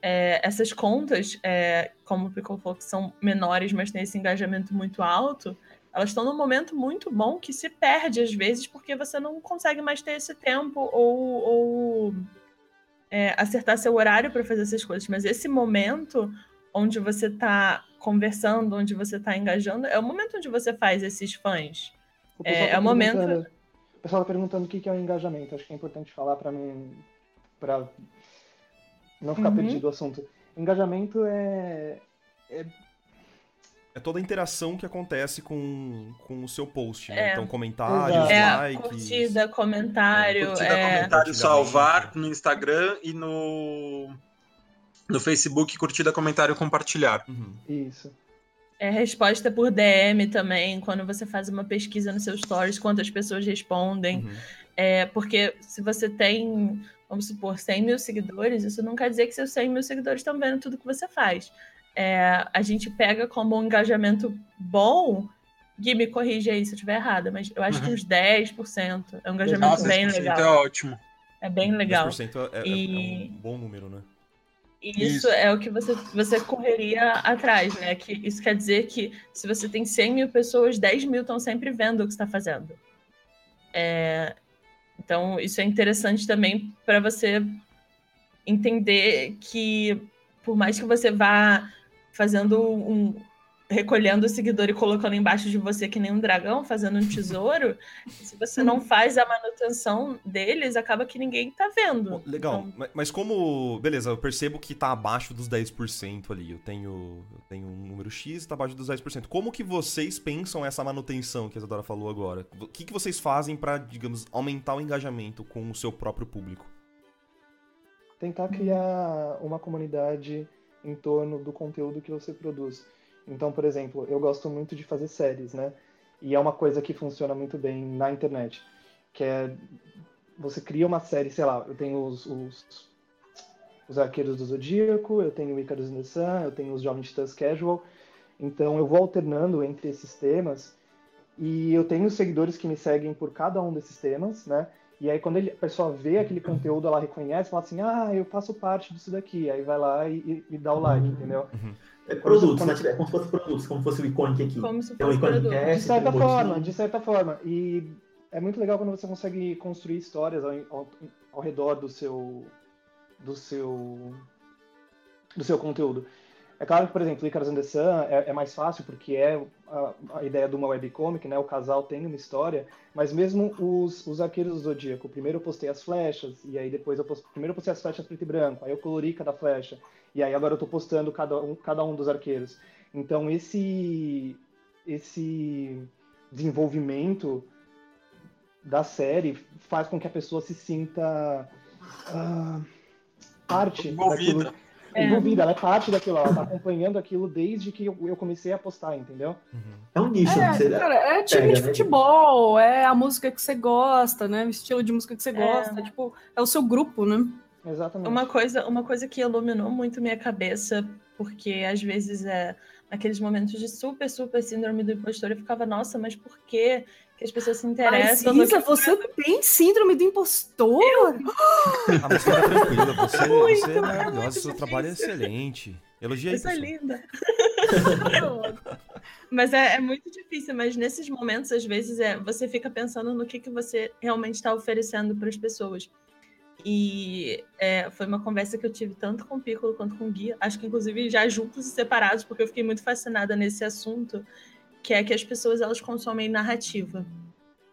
[0.00, 4.72] é, essas contas, é, como o Piccolo falou, que são menores, mas têm esse engajamento
[4.72, 5.56] muito alto,
[5.92, 9.80] elas estão num momento muito bom que se perde às vezes porque você não consegue
[9.80, 12.14] mais ter esse tempo ou, ou
[13.10, 15.08] é, acertar seu horário para fazer essas coisas.
[15.08, 16.32] Mas esse momento
[16.74, 21.34] onde você está conversando, onde você está engajando, é o momento onde você faz esses
[21.34, 21.92] fãs.
[22.38, 24.98] O É, tá é o momento- O pessoal está perguntando o que que é o
[25.00, 25.54] engajamento.
[25.54, 26.90] Acho que é importante falar para não,
[27.58, 27.88] pra
[29.22, 29.56] não ficar Uhum.
[29.56, 30.22] perdido o assunto.
[30.56, 31.98] Engajamento é,
[33.96, 37.28] É toda a interação que acontece com, com o seu post, né?
[37.28, 37.32] É.
[37.32, 38.28] Então, comentários.
[38.28, 38.82] É likes.
[38.90, 44.12] curtida, comentário, Curtida, é, comentário, salvar no Instagram e no,
[45.08, 47.24] no Facebook, curtida, comentário, compartilhar.
[47.28, 47.52] Uhum.
[47.68, 48.12] isso.
[48.80, 53.46] é resposta por DM também, quando você faz uma pesquisa nos seus stories, quantas pessoas
[53.46, 54.18] respondem.
[54.18, 54.30] Uhum.
[54.76, 59.32] É, porque se você tem, vamos supor, 100 mil seguidores, isso não quer dizer que
[59.32, 61.50] seus 100 mil seguidores estão vendo tudo que você faz.
[61.96, 65.28] É, a gente pega como um engajamento bom,
[65.78, 67.94] Gui, me corrige aí se eu estiver errada, mas eu acho que Uhum.
[67.94, 69.20] uns 10%.
[69.24, 70.38] É um engajamento Nossa, bem 10% legal.
[70.38, 70.98] é ótimo.
[71.40, 72.08] É bem legal.
[72.08, 73.98] 10% é, é- E- é um bom número, né?
[74.84, 75.28] E isso, Isso.
[75.30, 77.94] é o que você, você correria atrás, né?
[77.94, 81.70] Que isso quer dizer que se você tem 100 mil pessoas, 10 mil estão sempre
[81.70, 82.68] vendo o que você está fazendo.
[83.72, 84.36] É,
[84.98, 87.42] então, isso é interessante também para você
[88.46, 89.98] entender que,
[90.42, 91.72] por mais que você vá
[92.12, 93.14] fazendo um.
[93.68, 97.76] Recolhendo o seguidor e colocando embaixo de você que nem um dragão, fazendo um tesouro,
[98.08, 102.10] se você não faz a manutenção deles, acaba que ninguém tá vendo.
[102.10, 103.78] Bom, Legal, Então, ma- mas como.
[103.80, 106.52] Beleza, eu percebo que tá abaixo dos 10% ali.
[106.52, 109.26] Eu tenho, eu tenho um número X e tá abaixo dos 10%.
[109.28, 112.46] Como que vocês pensam essa manutenção que a Isadora falou agora?
[112.60, 116.66] O que, que vocês fazem pra, digamos, aumentar o engajamento com o seu próprio público?
[118.18, 120.48] Tentar criar uma comunidade
[120.84, 122.86] em torno do conteúdo que você produz.
[123.26, 125.72] Então, por exemplo, eu gosto muito de fazer séries, né?
[126.20, 128.66] E é uma coisa que funciona muito bem na internet,
[129.12, 129.56] que é
[130.38, 132.66] você cria uma série, sei lá, eu tenho os, os,
[133.88, 137.08] os Arqueiros do Zodíaco, eu tenho o Icarus in the Sun, eu tenho os Jovens
[137.08, 137.84] Titãs Casual,
[138.40, 140.78] então eu vou alternando entre esses temas
[141.38, 144.68] e eu tenho seguidores que me seguem por cada um desses temas, né?
[145.00, 148.24] E aí quando ele- a pessoa vê aquele conteúdo, ela reconhece, fala assim, ah, eu
[148.26, 151.48] faço parte disso daqui, aí vai lá e, e- e dá o like, entendeu?
[152.06, 152.74] É produtos, né?
[152.90, 154.60] É como se fosse produtos, como se fosse o icônico aqui.
[154.60, 155.50] como se um fosse icônico produto.
[155.50, 157.40] cast, De certa forma, de certa forma.
[157.44, 157.90] E
[158.30, 160.88] é muito legal quando você consegue construir histórias ao, ao,
[161.32, 162.44] ao redor do seu
[163.20, 164.14] do seu
[165.36, 166.06] do seu conteúdo.
[166.60, 169.40] É claro que, por exemplo, Icarus and the Sun é, é mais fácil porque é
[169.66, 171.36] a, a, ideia de uma webcomic, né?
[171.36, 175.68] O casal tem uma história, mas mesmo os, os arqueiros do Zodíaco, primeiro eu postei
[175.68, 178.64] as flechas, e aí depois eu postei, primeiro eu postei as flechas preto e branco,
[178.64, 179.78] aí eu colori cada flecha,
[180.14, 182.58] e aí agora eu tô postando cada um, cada um dos arqueiros.
[182.92, 184.36] Então esse,
[184.86, 185.82] esse
[186.30, 187.42] desenvolvimento
[188.62, 191.48] da série faz com que a pessoa se sinta
[192.08, 192.64] uh,
[193.46, 194.44] parte envolvida.
[194.44, 195.06] Daquilo, é.
[195.06, 198.96] envolvida, ela é parte daquilo, ela tá acompanhando aquilo desde que eu comecei a postar,
[198.96, 199.34] entendeu?
[199.94, 200.38] É um nicho.
[200.38, 201.66] É, você cara, é time pega, de né?
[201.66, 204.46] futebol, é a música que você gosta, né?
[204.46, 205.82] O estilo de música que você gosta, é.
[205.82, 207.26] tipo, é o seu grupo, né?
[207.66, 208.08] Exatamente.
[208.08, 212.56] Uma coisa, uma coisa que iluminou muito minha cabeça, porque às vezes é
[212.90, 216.84] naqueles momentos de super, super síndrome do impostor, eu ficava, nossa, mas por que
[217.16, 218.34] que as pessoas se interessam?
[218.34, 220.82] Mas, Isa, você tem síndrome do impostor?
[220.82, 221.06] Eu...
[222.02, 225.80] Ah, mas fica tranquila, você, você é maravilhosa, seu trabalho é excelente.
[226.00, 227.02] Elogia aí, Isso é linda.
[229.30, 233.24] mas é, é, muito difícil, mas nesses momentos, às vezes, é, você fica pensando no
[233.24, 235.88] que, que você realmente está oferecendo para as pessoas.
[236.64, 240.10] E é, foi uma conversa que eu tive tanto com o Piccolo quanto com o
[240.10, 244.24] Gui, acho que inclusive já juntos e separados, porque eu fiquei muito fascinada nesse assunto,
[244.82, 247.04] que é que as pessoas elas consomem narrativa.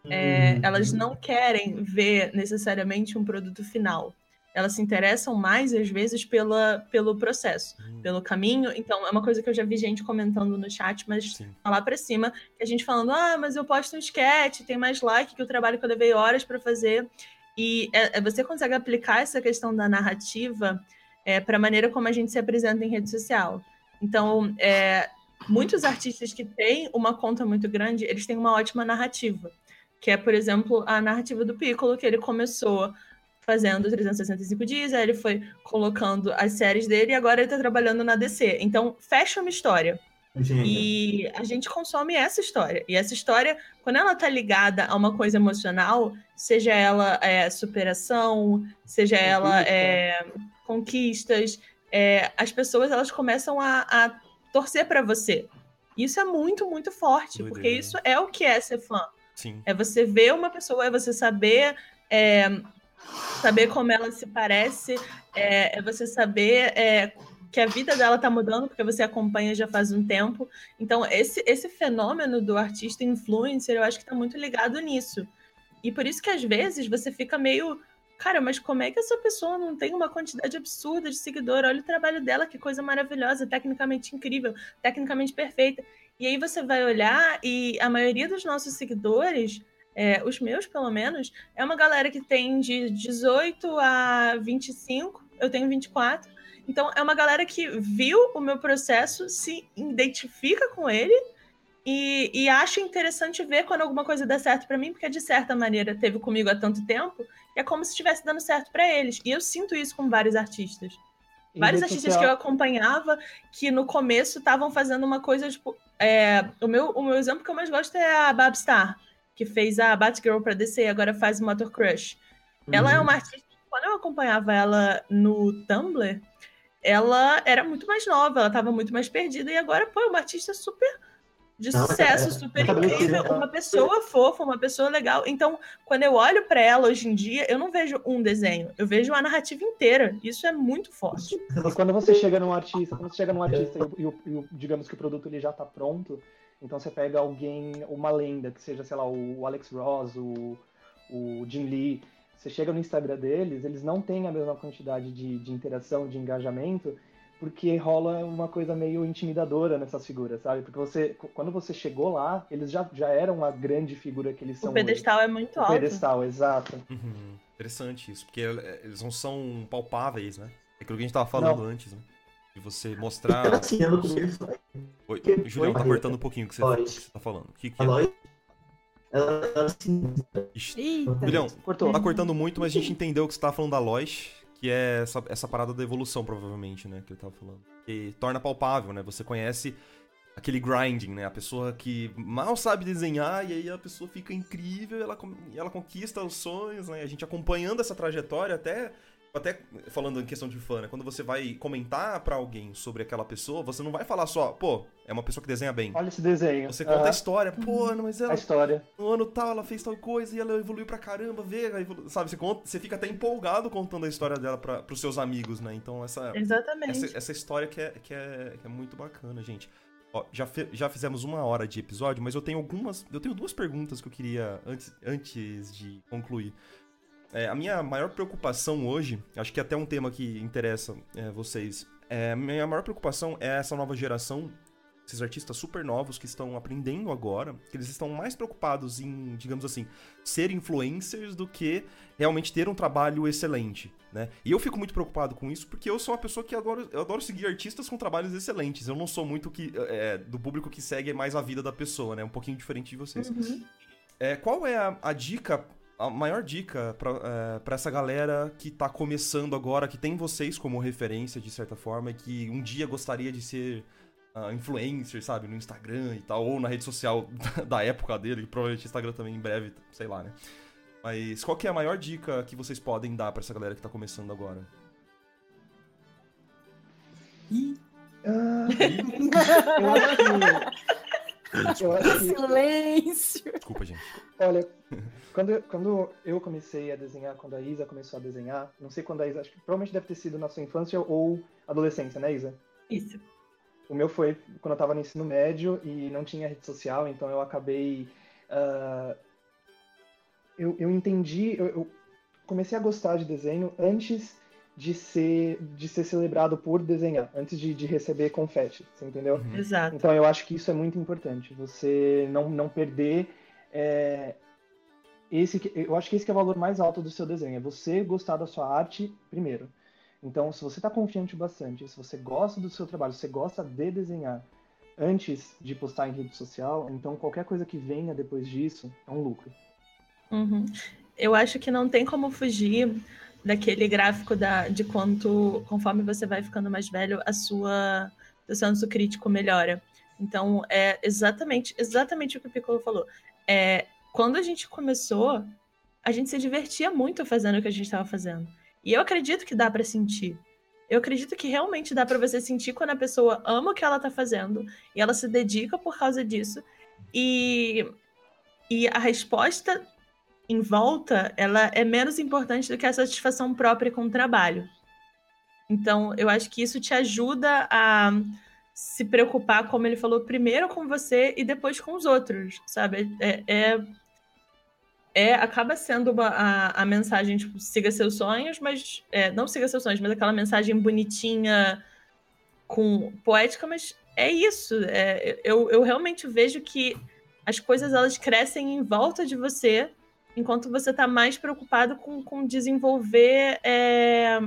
[0.04, 0.60] É, uhum.
[0.62, 4.14] Elas não querem ver necessariamente um produto final.
[4.54, 8.02] Elas se interessam mais, às vezes, pela, pelo processo, uhum.
[8.02, 8.70] pelo caminho.
[8.76, 11.48] Então, é uma coisa que eu já vi gente comentando no chat, mas Sim.
[11.64, 15.00] lá para cima, que a gente falando: ah, mas eu posto um sketch, tem mais
[15.00, 17.08] like que o trabalho que eu levei horas para fazer.
[17.56, 20.80] E é, é, você consegue aplicar essa questão da narrativa
[21.24, 23.62] é, para a maneira como a gente se apresenta em rede social.
[24.00, 25.08] Então, é,
[25.48, 29.50] muitos artistas que têm uma conta muito grande, eles têm uma ótima narrativa.
[30.00, 32.92] Que é, por exemplo, a narrativa do Piccolo, que ele começou
[33.40, 38.02] fazendo 365 dias, aí ele foi colocando as séries dele e agora ele está trabalhando
[38.02, 38.58] na DC.
[38.60, 40.00] Então, fecha uma história.
[40.34, 42.84] E a gente consome essa história.
[42.88, 48.66] E essa história, quando ela tá ligada a uma coisa emocional, seja ela é, superação,
[48.84, 49.30] seja Conquista.
[49.30, 50.26] ela é,
[50.66, 51.60] conquistas,
[51.90, 54.20] é, as pessoas elas começam a, a
[54.52, 55.46] torcer para você.
[55.96, 59.06] Isso é muito, muito forte, porque isso é o que é ser fã.
[59.34, 59.62] Sim.
[59.66, 61.76] É você ver uma pessoa, é você saber
[62.10, 62.48] é,
[63.40, 64.94] saber como ela se parece,
[65.34, 67.12] é, é você saber é,
[67.52, 70.48] que a vida dela tá mudando porque você acompanha já faz um tempo.
[70.80, 75.28] Então, esse, esse fenômeno do artista influencer, eu acho que tá muito ligado nisso.
[75.84, 77.78] E por isso que às vezes você fica meio.
[78.16, 81.64] Cara, mas como é que essa pessoa não tem uma quantidade absurda de seguidor?
[81.64, 85.84] Olha o trabalho dela, que coisa maravilhosa, tecnicamente incrível, tecnicamente perfeita.
[86.18, 89.60] E aí você vai olhar e a maioria dos nossos seguidores,
[89.94, 95.50] é, os meus pelo menos, é uma galera que tem de 18 a 25, eu
[95.50, 96.30] tenho 24,
[96.68, 101.14] então, é uma galera que viu o meu processo, se identifica com ele
[101.84, 105.56] e, e acha interessante ver quando alguma coisa dá certo para mim, porque de certa
[105.56, 109.20] maneira teve comigo há tanto tempo, e é como se estivesse dando certo para eles.
[109.24, 110.96] E eu sinto isso com vários artistas.
[111.54, 112.20] Vários artistas social...
[112.20, 113.18] que eu acompanhava
[113.52, 115.76] que no começo estavam fazendo uma coisa tipo.
[115.98, 118.98] É, o, meu, o meu exemplo que eu mais gosto é a Babstar,
[119.34, 122.16] que fez a Batgirl pra DC e agora faz o Motor Crush.
[122.66, 122.74] Uhum.
[122.74, 123.02] Ela é uhum.
[123.02, 123.46] uma artista.
[123.68, 126.20] Quando eu acompanhava ela no Tumblr,
[126.82, 130.18] ela era muito mais nova, ela estava muito mais perdida, e agora, pô, é uma
[130.18, 131.00] artista super
[131.58, 135.22] de sucesso, é, super incrível, uma pessoa fofa, uma pessoa legal.
[135.26, 138.84] Então, quando eu olho para ela hoje em dia, eu não vejo um desenho, eu
[138.84, 140.16] vejo a narrativa inteira.
[140.24, 141.36] Isso é muito forte.
[141.36, 144.88] E quando você chega num artista, quando você chega num artista e, e, e digamos
[144.88, 146.20] que o produto ele já está pronto,
[146.60, 150.58] então você pega alguém, uma lenda, que seja, sei lá, o Alex Ross, o,
[151.10, 152.02] o Jim Lee,
[152.42, 156.18] você chega no Instagram deles, eles não têm a mesma quantidade de, de interação, de
[156.18, 156.98] engajamento,
[157.38, 160.62] porque rola uma coisa meio intimidadora nessas figuras, sabe?
[160.62, 164.58] Porque você, quando você chegou lá, eles já, já eram a grande figura que eles
[164.58, 164.70] são.
[164.70, 165.24] O pedestal hoje.
[165.24, 165.70] é muito o alto.
[165.70, 166.82] O pedestal, exato.
[166.90, 167.36] Uhum.
[167.54, 170.50] Interessante isso, porque eles não são palpáveis, né?
[170.80, 171.68] É aquilo que a gente tava falando não.
[171.68, 171.98] antes, né?
[172.56, 173.46] De você mostrar.
[173.54, 174.48] Assim, no começo.
[175.06, 177.44] Oi, Julião, tá cortando um pouquinho o que você, que você tá falando.
[177.44, 177.86] O que, que é?
[179.12, 179.66] Ela,
[181.62, 181.92] Cortou.
[181.92, 185.02] tá cortando muito, mas a gente entendeu que você tava falando da Lois, que é
[185.02, 187.02] essa, essa parada da evolução, provavelmente, né?
[187.06, 187.60] Que ele tava falando.
[187.84, 189.02] Que torna palpável, né?
[189.02, 189.74] Você conhece
[190.34, 191.26] aquele grinding, né?
[191.26, 195.18] A pessoa que mal sabe desenhar e aí a pessoa fica incrível e ela,
[195.54, 197.02] ela conquista os sonhos, né?
[197.02, 198.92] A gente acompanhando essa trajetória até
[199.34, 199.58] até
[199.88, 200.88] falando em questão de fã, né?
[200.88, 204.84] Quando você vai comentar para alguém sobre aquela pessoa, você não vai falar só, pô,
[205.06, 205.90] é uma pessoa que desenha bem.
[205.94, 206.70] Olha esse desenho.
[206.70, 207.06] Você conta uhum.
[207.06, 208.32] a história, pô, mas ela.
[208.32, 208.84] A história.
[208.98, 212.10] No ano tal, ela fez tal coisa e ela evoluiu pra caramba, vê, evolu...
[212.10, 212.28] sabe?
[212.28, 215.72] Você, conta, você fica até empolgado contando a história dela pra, pros seus amigos, né?
[215.74, 216.32] Então, essa.
[216.34, 216.90] Exatamente.
[216.90, 219.70] Essa, essa história que é, que, é, que é muito bacana, gente.
[220.12, 223.06] Ó, já, fe, já fizemos uma hora de episódio, mas eu tenho algumas.
[223.10, 226.52] Eu tenho duas perguntas que eu queria, antes, antes de concluir.
[227.32, 231.30] É, a minha maior preocupação hoje, acho que é até um tema que interessa é,
[231.30, 234.52] vocês, é, a minha maior preocupação é essa nova geração,
[235.06, 239.64] esses artistas super novos que estão aprendendo agora, que eles estão mais preocupados em, digamos
[239.64, 239.86] assim,
[240.22, 241.84] ser influencers do que
[242.18, 244.28] realmente ter um trabalho excelente, né?
[244.44, 247.00] E eu fico muito preocupado com isso porque eu sou uma pessoa que adoro, eu
[247.00, 248.86] adoro seguir artistas com trabalhos excelentes.
[248.86, 252.14] Eu não sou muito que é, do público que segue mais a vida da pessoa,
[252.14, 252.22] né?
[252.22, 253.28] Um pouquinho diferente de vocês.
[253.30, 253.64] Uhum.
[254.20, 255.66] É, qual é a, a dica
[256.02, 260.80] a maior dica para é, essa galera que tá começando agora, que tem vocês como
[260.80, 263.84] referência, de certa forma, e que um dia gostaria de ser
[264.34, 267.28] uh, influencer, sabe, no Instagram e tal, ou na rede social
[267.68, 270.32] da época dele, provavelmente Instagram também em breve, sei lá, né?
[271.04, 273.82] Mas qual que é a maior dica que vocês podem dar para essa galera que
[273.82, 274.66] tá começando agora?
[277.50, 277.74] Uh,
[281.52, 282.24] eu acho que eu acho que...
[282.24, 283.52] Silêncio.
[283.52, 284.00] Desculpa, gente.
[284.38, 284.66] Olha,
[285.32, 289.22] quando, quando eu comecei a desenhar, quando a Isa começou a desenhar, não sei quando
[289.22, 292.54] a Isa, acho que provavelmente deve ter sido na sua infância ou adolescência, né, Isa?
[292.90, 293.20] Isso.
[293.88, 297.28] O meu foi quando eu estava no ensino médio e não tinha rede social, então
[297.28, 298.08] eu acabei.
[298.48, 299.16] Uh,
[300.58, 301.90] eu, eu entendi, eu, eu
[302.46, 304.40] comecei a gostar de desenho antes
[304.76, 309.36] de ser, de ser celebrado por desenhar, antes de, de receber confete, você entendeu?
[309.36, 309.56] Uhum.
[309.56, 309.96] Exato.
[309.96, 313.28] Então eu acho que isso é muito importante, você não, não perder
[313.72, 314.34] é,
[315.32, 317.60] esse, eu acho que esse que é o valor mais alto do seu desenho, é
[317.60, 319.68] você gostar da sua arte primeiro.
[320.22, 323.64] Então, se você está confiante bastante, se você gosta do seu trabalho, se você gosta
[323.64, 324.44] de desenhar
[324.96, 329.22] antes de postar em rede social, então qualquer coisa que venha depois disso é um
[329.22, 329.50] lucro.
[330.30, 330.66] Uhum.
[331.16, 332.94] Eu acho que não tem como fugir
[333.44, 338.12] daquele gráfico da, de quanto, conforme você vai ficando mais velho, a sua
[338.46, 339.82] seu senso crítico melhora.
[340.20, 343.06] Então, é exatamente, exatamente o que o Piccolo falou.
[343.46, 345.44] É, quando a gente começou,
[346.04, 348.46] a gente se divertia muito fazendo o que a gente estava fazendo.
[348.84, 350.38] E eu acredito que dá para sentir.
[350.90, 353.98] Eu acredito que realmente dá para você sentir quando a pessoa ama o que ela
[353.98, 356.62] tá fazendo e ela se dedica por causa disso.
[357.14, 357.86] E,
[358.70, 359.86] e a resposta
[360.48, 364.68] em volta, ela é menos importante do que a satisfação própria com o trabalho.
[365.70, 368.12] Então, eu acho que isso te ajuda a
[368.74, 373.16] se preocupar, como ele falou, primeiro com você e depois com os outros, sabe?
[373.20, 373.78] É, é,
[375.14, 379.68] é acaba sendo uma, a, a mensagem, tipo, siga seus sonhos, mas é, não siga
[379.68, 381.84] seus sonhos, mas aquela mensagem bonitinha,
[382.66, 384.74] com poética, mas é isso.
[384.84, 386.96] É, eu, eu realmente vejo que
[387.44, 389.90] as coisas elas crescem em volta de você
[390.36, 394.38] enquanto você está mais preocupado com, com desenvolver é,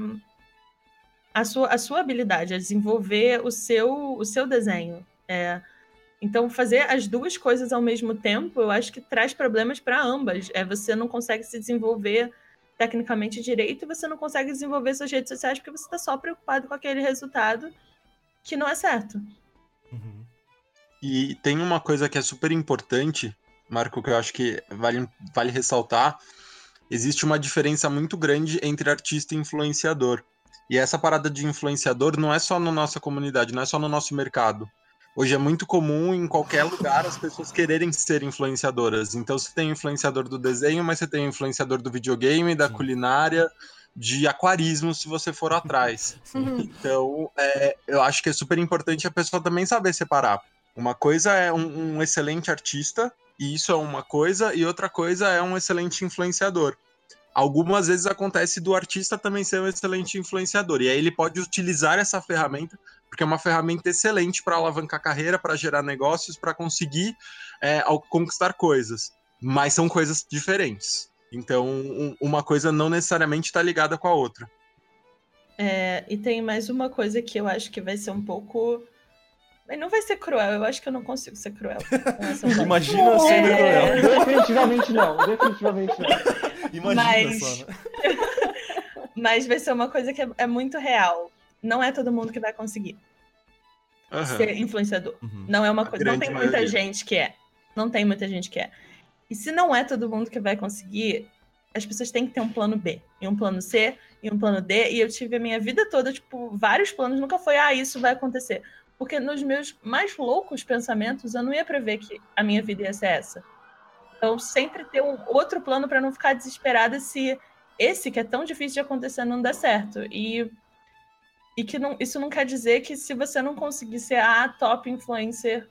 [1.33, 5.05] a, sua, a sua habilidade, a desenvolver o seu, o seu desenho.
[5.27, 5.61] É,
[6.25, 10.49] então, fazer as duas coisas ao mesmo tempo, eu acho que traz problemas para ambas.
[10.53, 12.31] É, você não consegue se desenvolver
[12.77, 16.67] tecnicamente direito e você não consegue desenvolver suas redes sociais porque você está só preocupado
[16.67, 17.71] com aquele resultado
[18.43, 19.21] que não é certo.
[19.91, 20.25] Uhum.
[21.01, 23.35] E tem uma coisa que é super importante
[23.69, 26.17] Marco, que eu acho que vale, vale ressaltar,
[26.89, 30.23] existe uma diferença muito grande entre artista e influenciador.
[30.69, 33.87] E essa parada de influenciador não é só na nossa comunidade, não é só no
[33.87, 34.69] nosso mercado.
[35.17, 39.15] Hoje é muito comum em qualquer lugar as pessoas quererem ser influenciadoras.
[39.15, 43.49] Então você tem influenciador do desenho, mas você tem influenciador do videogame, da culinária,
[43.95, 46.17] de aquarismo, se você for atrás.
[46.35, 50.41] Então, é, eu acho que é super importante a pessoa também saber separar.
[50.75, 55.29] Uma coisa é um, um excelente artista, e isso é uma coisa, e outra coisa
[55.29, 56.75] é um excelente influenciador.
[57.33, 61.97] Algumas vezes acontece do artista também ser um excelente influenciador, e aí ele pode utilizar
[61.97, 62.77] essa ferramenta,
[63.15, 67.15] porque é uma ferramenta excelente para alavancar carreira, para gerar negócios, para conseguir
[67.63, 69.09] é, conquistar coisas.
[69.41, 71.09] Mas são coisas diferentes.
[71.31, 74.45] Então, um, uma coisa não necessariamente está ligada com a outra.
[75.57, 78.83] É, e tem mais uma coisa que eu acho que vai ser um pouco
[79.67, 81.79] mas não vai ser cruel, eu acho que eu não consigo ser cruel.
[82.61, 83.55] Imagina sendo é...
[83.55, 84.19] cruel.
[84.19, 86.69] Definitivamente não, definitivamente não.
[86.71, 87.39] Imagina Mas...
[87.39, 87.65] só.
[87.65, 87.75] Né?
[89.15, 91.31] Mas vai ser uma coisa que é, é, muito real.
[91.65, 92.97] Não é todo mundo que vai conseguir
[94.11, 94.25] uhum.
[94.25, 95.15] ser influenciador.
[95.21, 95.45] Uhum.
[95.47, 96.05] Não é uma coisa.
[96.05, 96.67] Não tem muita maioria.
[96.67, 97.35] gente que é.
[97.75, 98.71] Não tem muita gente que é.
[99.29, 101.29] E se não é todo mundo que vai conseguir,
[101.73, 104.61] as pessoas têm que ter um plano B, e um plano C, e um plano
[104.61, 107.99] D, e eu tive a minha vida toda, tipo, vários planos, nunca foi, ah, isso
[107.99, 108.61] vai acontecer.
[108.97, 112.93] Porque nos meus mais loucos pensamentos, eu não ia prever que a minha vida ia
[112.93, 113.43] ser essa.
[114.15, 117.37] Então, sempre ter um outro plano para não ficar desesperada se
[117.77, 119.99] esse que é tão difícil de acontecer não der certo.
[120.09, 120.49] E,
[121.57, 124.89] e que não, isso não quer dizer que se você não conseguir ser a top
[124.89, 125.67] influencer,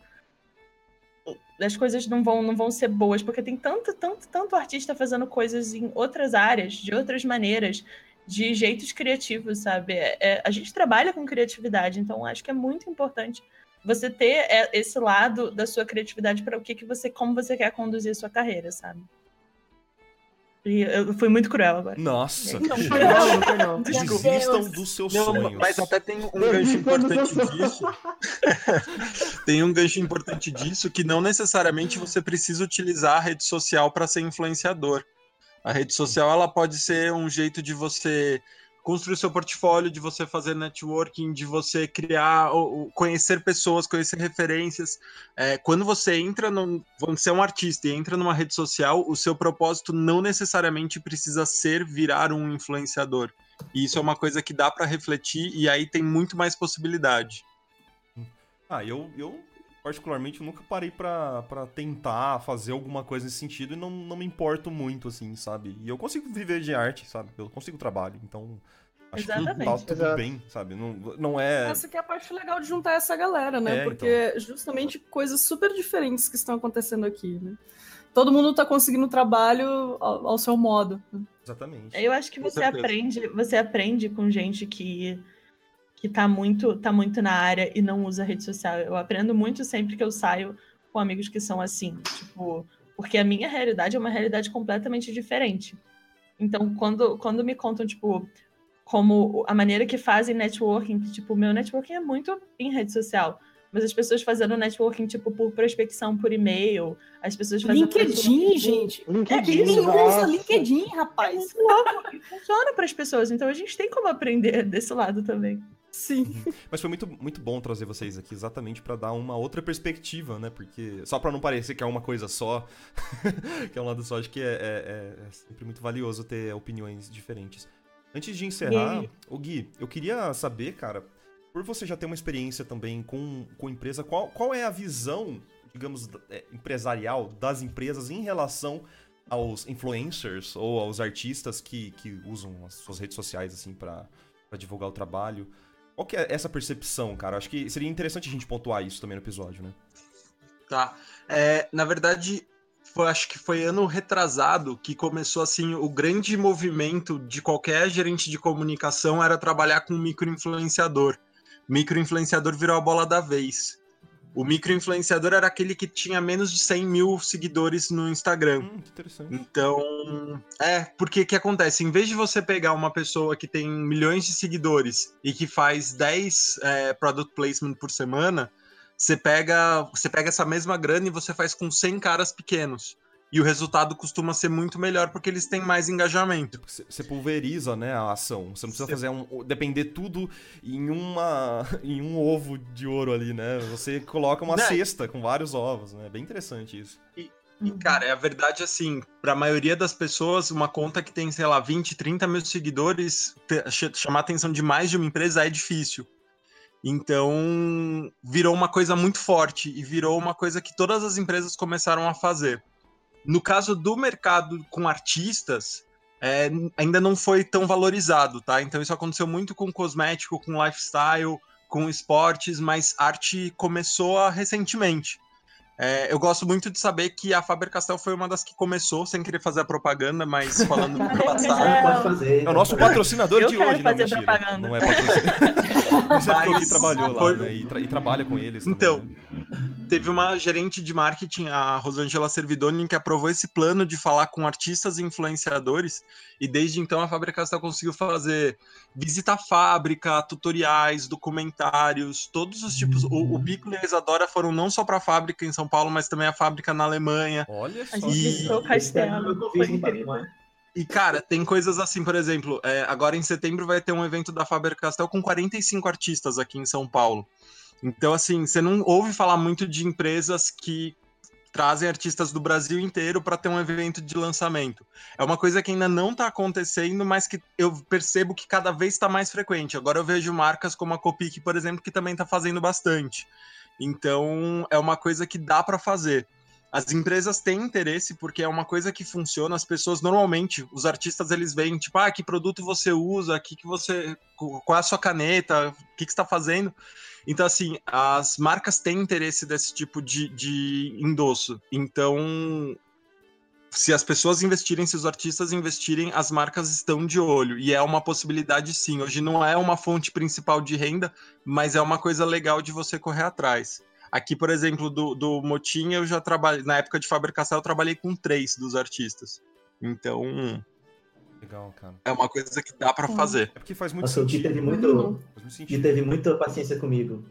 [1.61, 5.27] as coisas não vão, não vão ser boas, porque tem tanto, tanto, tanto artista fazendo
[5.27, 7.85] coisas em outras áreas, de outras maneiras,
[8.27, 9.93] de jeitos criativos, sabe?
[9.93, 13.43] É, é, a gente trabalha com criatividade, então acho que é muito importante
[13.85, 17.57] você ter é, esse lado da sua criatividade para o que, que você, como você
[17.57, 19.01] quer conduzir a sua carreira, sabe?
[20.65, 22.01] E eu fui muito cruel agora.
[22.01, 22.59] Nossa.
[22.59, 23.83] Não, foi não, foi não.
[23.85, 25.59] Desistam dos seus não, sonhos.
[25.61, 27.85] Mas até tem um gancho importante disso.
[29.45, 34.07] tem um gancho importante disso que não necessariamente você precisa utilizar a rede social para
[34.07, 35.05] ser influenciador.
[35.63, 38.41] A rede social ela pode ser um jeito de você
[38.85, 42.51] construir seu portfólio, de você fazer networking, de você criar,
[42.93, 45.01] conhecer pessoas, conhecer referências.
[45.35, 49.17] É, quando você entra, no, você é um artista e entra numa rede social, o
[49.17, 53.33] seu propósito não necessariamente precisa ser virar um influenciador.
[53.75, 57.43] E isso é uma coisa que dá para refletir e aí tem muito mais possibilidade.
[58.69, 59.43] Ah, eu, eu
[59.85, 64.71] particularmente, nunca parei pra, tentar fazer alguma coisa nesse sentido e não, não me importo
[64.71, 65.77] muito, assim, sabe?
[65.83, 67.29] E eu consigo viver de arte, sabe?
[67.37, 68.59] Eu consigo trabalho, então...
[69.13, 69.59] Acho Exatamente.
[69.59, 70.17] que tá tudo Exato.
[70.17, 70.75] bem, sabe?
[70.75, 71.71] Não, não é...
[71.71, 73.81] Essa que é a parte legal de juntar essa galera, né?
[73.81, 74.41] É, Porque então.
[74.41, 77.57] justamente coisas super diferentes que estão acontecendo aqui, né?
[78.15, 81.01] Todo mundo tá conseguindo trabalho ao, ao seu modo.
[81.13, 81.21] Né?
[81.45, 82.03] Exatamente.
[82.03, 85.23] Eu acho que você aprende, você aprende com gente que
[86.05, 88.79] que tá muito, tá muito na área e não usa rede social.
[88.79, 90.55] Eu aprendo muito sempre que eu saio
[90.93, 95.75] com amigos que são assim, tipo, porque a minha realidade é uma realidade completamente diferente.
[96.39, 98.29] Então, quando, quando me contam, tipo,
[98.85, 103.41] como a maneira que fazem networking, que, tipo, meu networking é muito em rede social,
[103.73, 107.87] mas as pessoas fazendo networking, tipo, por prospecção por e-mail, as pessoas fazendo...
[107.87, 109.03] LinkedIn, gente!
[109.09, 111.55] LinkedIn, é isso, usa LinkedIn, rapaz!
[111.55, 115.63] É funciona para as pessoas, então a gente tem como aprender desse lado também.
[115.95, 116.25] Sim.
[116.25, 116.53] Uhum.
[116.69, 120.51] Mas foi muito, muito bom trazer vocês aqui exatamente para dar uma outra perspectiva, né?
[120.51, 122.67] Porque só para não parecer que é uma coisa só,
[123.73, 127.09] que é um lado só, acho que é, é, é, sempre muito valioso ter opiniões
[127.09, 127.69] diferentes.
[128.13, 131.07] Antes de encerrar, o Gui, eu queria saber, cara,
[131.53, 135.41] por você já ter uma experiência também com, com empresa, qual, qual é a visão,
[135.73, 138.83] digamos, é, empresarial das empresas em relação
[139.31, 144.09] aos influencers ou aos artistas que, que usam as suas redes sociais assim para
[144.59, 145.47] divulgar o trabalho?
[145.95, 147.37] Qual que é essa percepção, cara?
[147.37, 149.73] Acho que seria interessante a gente pontuar isso também no episódio, né?
[150.69, 150.97] Tá.
[151.29, 152.47] É, na verdade,
[152.83, 158.31] foi, acho que foi ano retrasado que começou assim o grande movimento de qualquer gerente
[158.31, 161.17] de comunicação era trabalhar com microinfluenciador.
[161.69, 163.79] Microinfluenciador virou a bola da vez.
[164.35, 168.63] O microinfluenciador era aquele que tinha menos de 100 mil seguidores no Instagram.
[168.63, 168.83] Hum,
[169.31, 171.85] então, é, porque o que acontece?
[171.85, 175.93] Em vez de você pegar uma pessoa que tem milhões de seguidores e que faz
[175.93, 178.51] 10 é, product placement por semana,
[178.99, 182.97] você pega, você pega essa mesma grana e você faz com 100 caras pequenos
[183.35, 186.61] e o resultado costuma ser muito melhor porque eles têm mais engajamento.
[186.89, 188.55] Você pulveriza, né, a ação.
[188.55, 188.93] Você não precisa Cê...
[188.93, 190.31] fazer um, depender tudo
[190.63, 193.59] em uma em um ovo de ouro ali, né?
[193.73, 194.63] Você coloca uma né?
[194.63, 196.07] cesta com vários ovos, né?
[196.07, 197.01] É bem interessante isso.
[197.17, 197.29] E,
[197.61, 201.33] e, cara, é a verdade assim, para a maioria das pessoas, uma conta que tem,
[201.33, 203.35] sei lá, 20, 30 mil seguidores,
[203.95, 206.07] chamar a atenção de mais de uma empresa é difícil.
[206.85, 212.09] Então, virou uma coisa muito forte e virou uma coisa que todas as empresas começaram
[212.09, 212.63] a fazer.
[213.25, 215.85] No caso do mercado com artistas,
[216.21, 218.63] é, ainda não foi tão valorizado, tá?
[218.63, 225.19] Então isso aconteceu muito com cosmético, com lifestyle, com esportes, mas arte começou a, recentemente.
[225.77, 229.23] É, eu gosto muito de saber que a Faber-Castell foi uma das que começou, sem
[229.23, 231.83] querer fazer a propaganda, mas falando do passado.
[231.83, 232.45] Pode fazer.
[232.45, 234.23] É o nosso patrocinador eu de hoje, não, mentira.
[234.23, 234.69] Propaganda.
[234.69, 235.75] Não é patrocinador.
[235.99, 237.37] É porque trabalhou lá, foi...
[237.37, 237.55] né?
[237.55, 239.17] E, tra e, trabalha com eles Então, também.
[239.89, 244.47] teve uma gerente de marketing, a Rosângela Servidoni, que aprovou esse plano de falar com
[244.47, 246.03] artistas e influenciadores,
[246.41, 248.59] e desde então a Faber-Castell conseguiu fazer
[248.95, 253.05] visita à fábrica, tutoriais, documentários, todos os tipos.
[253.05, 255.91] O, o Piccolo e a Isadora foram não só para a fábrica em São Paulo,
[255.91, 257.47] mas também a fábrica na Alemanha.
[257.49, 257.97] Olha só.
[257.97, 260.25] A gente visitou o castelo, foi incrível.
[260.75, 264.33] E, cara, tem coisas assim, por exemplo, é, agora em setembro vai ter um evento
[264.33, 267.27] da Faber-Castell com 45 artistas aqui em São Paulo.
[267.83, 270.97] Então, assim, você não ouve falar muito de empresas que
[271.55, 274.85] trazem artistas do Brasil inteiro para ter um evento de lançamento.
[275.17, 278.95] É uma coisa que ainda não está acontecendo, mas que eu percebo que cada vez
[278.95, 279.77] está mais frequente.
[279.77, 283.25] Agora eu vejo marcas como a Copic, por exemplo, que também está fazendo bastante.
[283.81, 286.27] Então é uma coisa que dá para fazer.
[286.75, 289.55] As empresas têm interesse porque é uma coisa que funciona.
[289.55, 293.65] As pessoas normalmente, os artistas eles veem tipo, ah, que produto você usa, que que
[293.65, 296.75] você, qual é a sua caneta, o que que está fazendo.
[297.29, 301.63] Então, assim, as marcas têm interesse desse tipo de, de endosso.
[301.71, 302.77] Então,
[303.71, 307.57] se as pessoas investirem, se os artistas investirem, as marcas estão de olho.
[307.57, 309.01] E é uma possibilidade, sim.
[309.01, 311.15] Hoje não é uma fonte principal de renda,
[311.45, 313.81] mas é uma coisa legal de você correr atrás.
[314.15, 316.63] Aqui, por exemplo, do, do Motim, eu já trabalhei.
[316.63, 319.43] Na época de fabricação, eu trabalhei com três dos artistas.
[319.83, 320.23] Então,
[321.43, 321.95] Legal, cara.
[322.05, 323.51] É uma coisa que dá para fazer.
[323.57, 324.39] É porque faz muito Nossa, sentido.
[324.39, 325.21] O Gui teve, muito.
[325.35, 327.25] Faz muito Gui teve muita paciência comigo.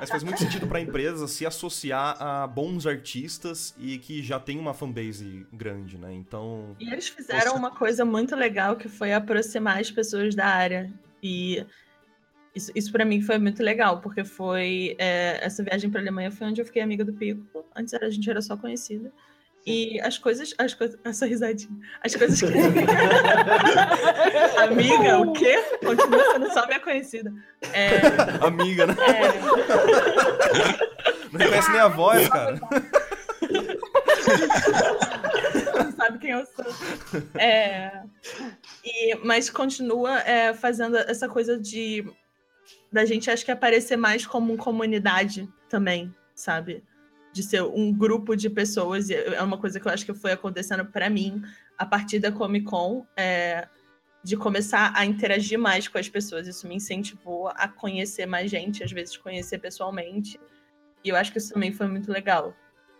[0.00, 4.58] Mas faz muito sentido pra empresa se associar a bons artistas e que já tem
[4.58, 6.14] uma fanbase grande, né?
[6.14, 6.74] Então.
[6.80, 10.90] E eles fizeram uma coisa muito legal que foi aproximar as pessoas da área.
[11.22, 11.66] E
[12.58, 14.94] isso, isso para mim foi muito legal, porque foi.
[14.98, 17.64] é, essa viagem pra Alemanha foi onde eu fiquei amiga do Pico.
[17.74, 19.10] Antes era- a gente era só conhecida.
[19.66, 20.54] E as coisas.
[20.58, 20.98] As coisas.
[21.04, 21.70] Essa risadinha.
[22.02, 22.46] As coisas que.
[24.62, 25.56] amiga, o quê?
[25.84, 27.32] Continua sendo só minha conhecida.
[27.72, 27.98] É,
[28.46, 28.94] Amiga, né?
[28.98, 29.32] é,
[31.32, 32.58] Não reconhece nem a voz, cara.
[35.76, 36.64] não sabe quem eu sou.
[37.38, 38.02] É,
[38.84, 42.04] e, mas continua é, fazendo essa coisa de
[42.92, 46.82] da gente acho que aparecer mais como comunidade também, sabe?
[47.32, 49.10] De ser um grupo de pessoas.
[49.10, 51.42] E é uma coisa que eu acho que foi acontecendo para mim
[51.76, 53.06] a partir da Comic Con.
[53.16, 53.68] É,
[54.22, 56.46] de começar a interagir mais com as pessoas.
[56.46, 60.38] Isso me incentivou a conhecer mais gente, às vezes conhecer pessoalmente.
[61.04, 62.54] E eu acho que isso também foi muito legal.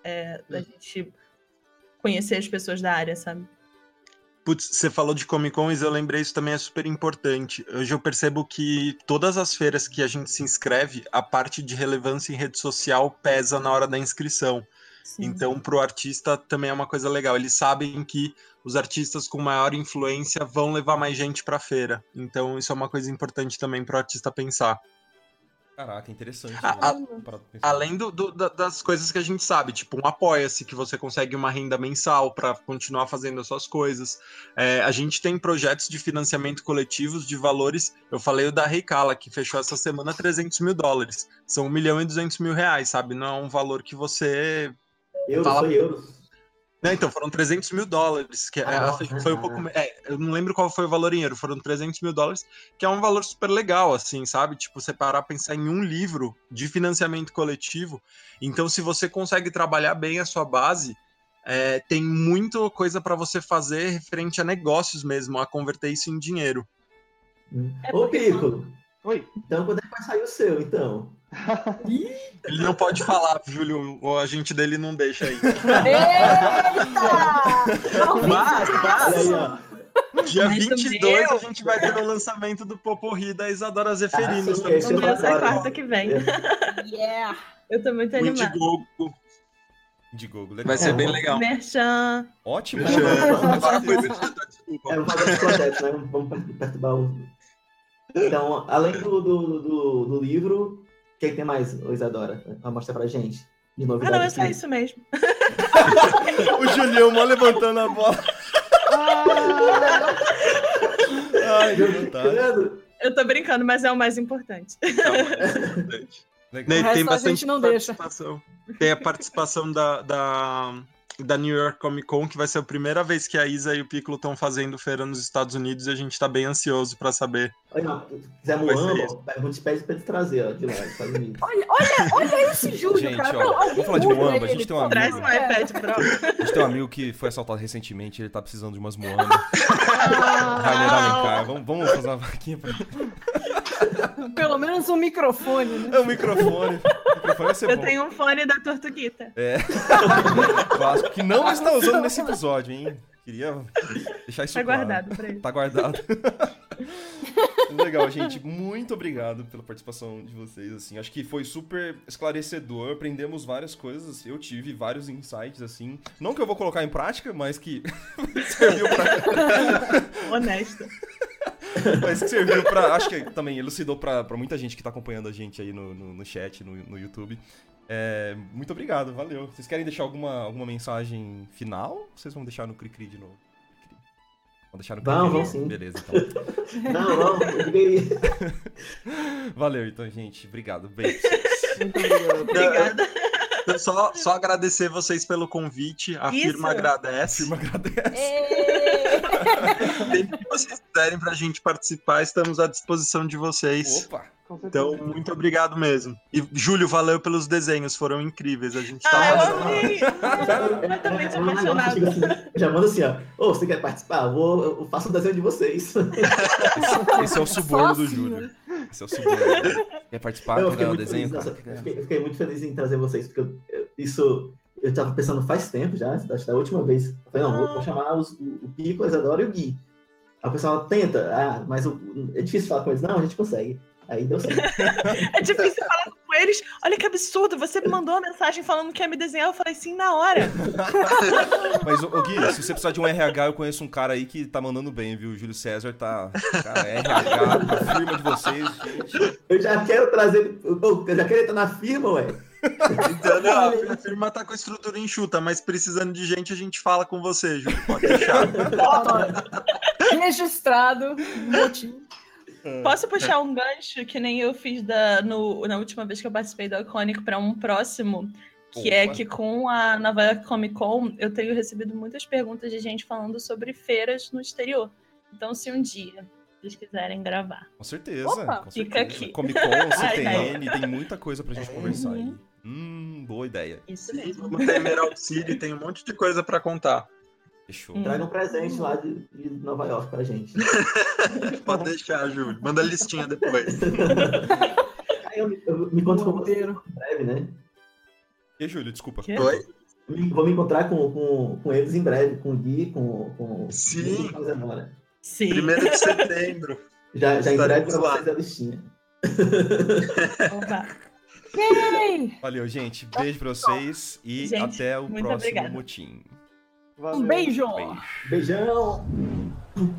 [0.05, 1.13] É, da gente
[2.01, 3.47] conhecer as pessoas da área, sabe?
[4.49, 7.67] Putz, você falou de Comic Cons, eu lembrei isso também é super importante.
[7.71, 11.75] Hoje eu percebo que todas as feiras que a gente se inscreve, a parte de
[11.75, 14.67] relevância em rede social pesa na hora da inscrição.
[15.05, 15.27] Sim.
[15.27, 17.37] Então, para o artista também é uma coisa legal.
[17.37, 18.35] Eles sabem que
[18.65, 22.03] os artistas com maior influência vão levar mais gente para a feira.
[22.15, 24.81] Então, isso é uma coisa importante também para o artista pensar.
[25.79, 26.57] Caraca, interessante.
[26.61, 26.79] A- né?
[26.81, 27.69] a- pensar.
[27.69, 30.99] Além do- do- da- das coisas que a gente sabe, tipo um apoia-se, que você
[30.99, 34.19] consegue uma renda mensal para continuar fazendo as suas coisas.
[34.57, 37.95] É, a gente tem projetos de financiamento coletivos de valores.
[38.11, 41.29] Eu falei o da Reicala, que fechou essa semana 300 mil dólares.
[41.47, 43.15] São 1 milhão e 200 mil reais, sabe?
[43.15, 44.75] Não é um valor que você
[45.29, 46.18] Euros, Fala- euros.
[46.81, 49.69] Não, então, foram 300 mil dólares, que é- Ah, foi um pouco.
[49.75, 52.45] É, eu não lembro qual foi o valor em euro, foram 300 mil dólares,
[52.79, 54.55] que é um valor super legal, assim, sabe?
[54.57, 58.01] Tipo, você parar a pensar em um livro de financiamento coletivo.
[58.41, 60.97] Então, se você consegue trabalhar bem a sua base,
[61.45, 66.19] é, tem muita coisa para você fazer referente a negócios mesmo, a converter isso em
[66.19, 66.65] dinheiro.
[67.83, 68.65] É Ô, Pico,
[69.03, 69.27] Oi.
[69.37, 71.18] então quando é que vai sair o seu, então?
[72.45, 75.39] Ele não pode falar, Júlio, o agente dele não deixa aí.
[78.27, 78.69] Mas,
[79.19, 79.59] Olha
[80.15, 83.95] mas, dia Mas o 22 a gente vai ter o lançamento do Poporri da Isadora
[83.95, 84.51] Zeferino.
[84.51, 85.41] Ah, sim, Estamos esse adoro.
[85.41, 86.11] quarta que vem.
[86.87, 87.37] Yeah!
[87.71, 88.45] Eu tô muito animada.
[88.45, 88.87] Indiegogo.
[90.15, 90.67] Indiegogo, legal.
[90.67, 91.39] Vai ser É, bem vamos- legal.
[91.39, 92.27] Merchan.
[92.45, 92.85] Ótimo.
[93.53, 94.93] Agora foi, desculpa.
[94.93, 96.05] É, vamos fazer né?
[96.11, 97.21] Vamos per- perturbar o.
[98.15, 100.83] Então, além do, do, do, do livro,
[101.19, 103.39] o que, que tem mais, Isadora, pra mostrar pra gente?
[103.77, 104.13] De Ah, novidade.
[104.17, 105.05] não, é só isso mesmo.
[106.61, 108.19] o Julião mó levantando a bola.
[111.61, 112.79] Ai, que?
[113.01, 114.77] Eu tô brincando, mas é o mais importante.
[114.83, 115.13] Legal.
[116.51, 117.93] Né, O resto tem a bastante gente não deixa.
[117.93, 118.43] participação.
[118.79, 120.83] Tem a participação da, da,
[121.21, 123.81] da New York Comic Con, que vai ser a primeira vez que a Isa e
[123.81, 127.11] o Piccolo estão fazendo feira nos Estados Unidos e a gente tá bem ansioso pra
[127.11, 127.53] saber.
[127.73, 128.03] Olha,
[128.41, 129.23] quiser Vai ser Moamba, isso.
[129.27, 131.43] a gente pede pra eles trazer, ó, de lá, dos Estados Unidos.
[131.43, 133.37] Olha, olha, olha esse Júlio, Gente, cara.
[133.39, 135.27] ó, Não, vamos falar de Moamba, a gente tem um Traz amigo.
[135.27, 135.71] um iPad.
[136.23, 139.27] A gente tem um amigo que foi assaltado recentemente, ele tá precisando de umas moanas.
[139.27, 141.45] Rainer Alencar.
[141.47, 142.73] Vamos, vamos fazer uma vaquinha pra.
[144.35, 145.97] Pelo menos um microfone, né?
[145.97, 146.77] É o microfone.
[147.23, 147.85] O microfone Eu bom.
[147.85, 149.33] tenho um fone da Tortuguita.
[149.37, 149.57] É.
[150.77, 152.97] Clássico que não está usando nesse episódio, hein?
[153.25, 153.63] Queria
[154.27, 154.87] deixar isso Tá claro.
[154.87, 155.41] guardado pra ele.
[155.41, 155.99] Tá guardado.
[157.77, 158.41] Legal, gente.
[158.45, 160.73] Muito obrigado pela participação de vocês.
[160.73, 162.93] Assim, acho que foi super esclarecedor.
[162.93, 164.25] Aprendemos várias coisas.
[164.25, 165.99] Eu tive vários insights assim.
[166.19, 167.83] Não que eu vou colocar em prática, mas que
[168.57, 170.89] serviu pra Honesta.
[172.03, 172.95] mas que serviu pra.
[172.95, 175.95] Acho que também elucidou pra, pra muita gente que tá acompanhando a gente aí no,
[175.95, 177.39] no, no chat, no, no YouTube.
[177.89, 179.47] É, muito obrigado, valeu.
[179.47, 182.07] Vocês querem deixar alguma, alguma mensagem final?
[182.15, 183.37] Vocês vão deixar no Cricri de novo?
[184.71, 185.67] Vão deixar no Vamos, vamos sim.
[185.67, 186.15] Beleza, então.
[186.93, 187.39] não, não,
[189.57, 190.47] Valeu, então, gente.
[190.47, 190.91] Obrigado.
[190.91, 191.21] Beijo.
[191.79, 192.41] Muito obrigado.
[192.43, 193.09] Obrigada.
[193.79, 196.17] Só, só agradecer vocês pelo convite.
[196.21, 196.47] A Isso.
[196.47, 197.43] firma agradece.
[197.43, 198.57] A firma agradece.
[200.13, 204.07] Sempre que vocês quiserem pra gente participar, estamos à disposição de vocês.
[204.07, 204.39] Opa!
[204.65, 206.17] Então, muito obrigado mesmo.
[206.33, 208.75] E, Júlio, valeu pelos desenhos, foram incríveis.
[208.77, 210.01] A gente tá ah, eu amei!
[210.81, 212.01] Completamente apaixonado.
[212.57, 213.11] Já manda assim, ó.
[213.37, 214.25] Ô, oh, você quer participar?
[214.25, 215.95] Eu, vou, eu faço o desenho de vocês.
[217.23, 218.51] Esse é o suborno do Júlio.
[218.91, 219.39] Esse é o suborno.
[220.11, 220.61] Quer participar?
[220.61, 223.27] Eu fiquei, muito desenho, feliz, nossa, eu fiquei, eu fiquei, muito feliz em trazer vocês,
[223.27, 224.55] porque eu, isso
[224.89, 227.07] eu tava pensando faz tempo já, acho que da última vez.
[227.07, 229.77] Eu falei, não, vou, vou chamar os, o, o Pico, a Isadora e o Gui.
[230.43, 232.01] Aí o pessoal tenta, ah, mas o,
[232.35, 233.03] é difícil falar com eles.
[233.03, 233.81] Não, a gente consegue.
[234.09, 234.59] Aí deu certo.
[235.37, 236.63] é difícil falar com eles.
[236.83, 239.75] Olha que absurdo, você me mandou uma mensagem falando que ia me desenhar, eu falei
[239.75, 240.51] sim na hora.
[241.85, 244.47] Mas, ô, Gui, se você precisar de um RH, eu conheço um cara aí que
[244.47, 245.31] tá mandando bem, viu?
[245.31, 246.31] O Júlio César tá.
[246.63, 249.39] Cara, RH, a firma de vocês, gente.
[249.49, 250.59] Eu já quero trazer.
[250.65, 252.48] Eu já quero entrar na firma, ué.
[252.63, 257.21] Então, a firma tá com estrutura enxuta, mas precisando de gente, a gente fala com
[257.21, 257.79] você, Júlio.
[257.87, 258.47] Pode deixar.
[260.21, 261.17] Registrado.
[261.47, 262.03] Motim.
[262.65, 262.83] É.
[262.83, 266.31] Posso puxar um gancho que nem eu fiz da, no, na última vez que eu
[266.31, 268.31] participei do Iconic para um próximo?
[268.71, 269.13] Que é Opa.
[269.13, 273.05] é que com a Nova York Comic Con eu tenho recebido muitas perguntas de gente
[273.05, 274.91] falando sobre feiras no exterior.
[275.33, 276.27] Então, se um dia
[276.61, 277.69] vocês quiserem gravar.
[277.79, 278.29] Com certeza.
[278.29, 279.25] Opa, com fica certeza.
[279.25, 279.33] aqui.
[279.33, 282.35] Comic Con, CTN, tem muita coisa pra gente conversar aí.
[282.65, 283.83] Hum, boa ideia.
[283.89, 284.49] Isso mesmo.
[284.49, 287.09] Vamos ter Emerald City, tem um monte de coisa para contar.
[287.67, 287.97] Fechou.
[287.97, 288.03] Hum.
[288.03, 290.55] Traga um presente lá de, de, Nova York pra gente.
[291.65, 292.59] Pode deixar, Júlio.
[292.63, 293.79] Manda a listinha depois.
[295.27, 297.49] Aí eu, eu me encontro com você em breve, né?
[298.59, 299.23] E Júlio, desculpa.
[299.23, 299.39] Que?
[299.39, 299.67] Oi?
[300.31, 304.33] Vou me encontrar com, com, com eles em breve, com o Gui, com, com Sim.
[304.33, 304.89] Com
[305.21, 305.51] Sim.
[305.51, 306.81] Primeiro de setembro.
[307.15, 308.83] Já, já entrego pra vocês a listinha.
[310.57, 310.89] Opa.
[312.41, 313.07] Valeu, gente.
[313.07, 315.69] Beijo pra vocês e gente, até o próximo obrigada.
[315.71, 316.23] motim.
[316.97, 317.21] Valeu.
[317.21, 317.67] Um beijo.
[317.75, 318.03] beijo.
[318.31, 319.99] Beijão.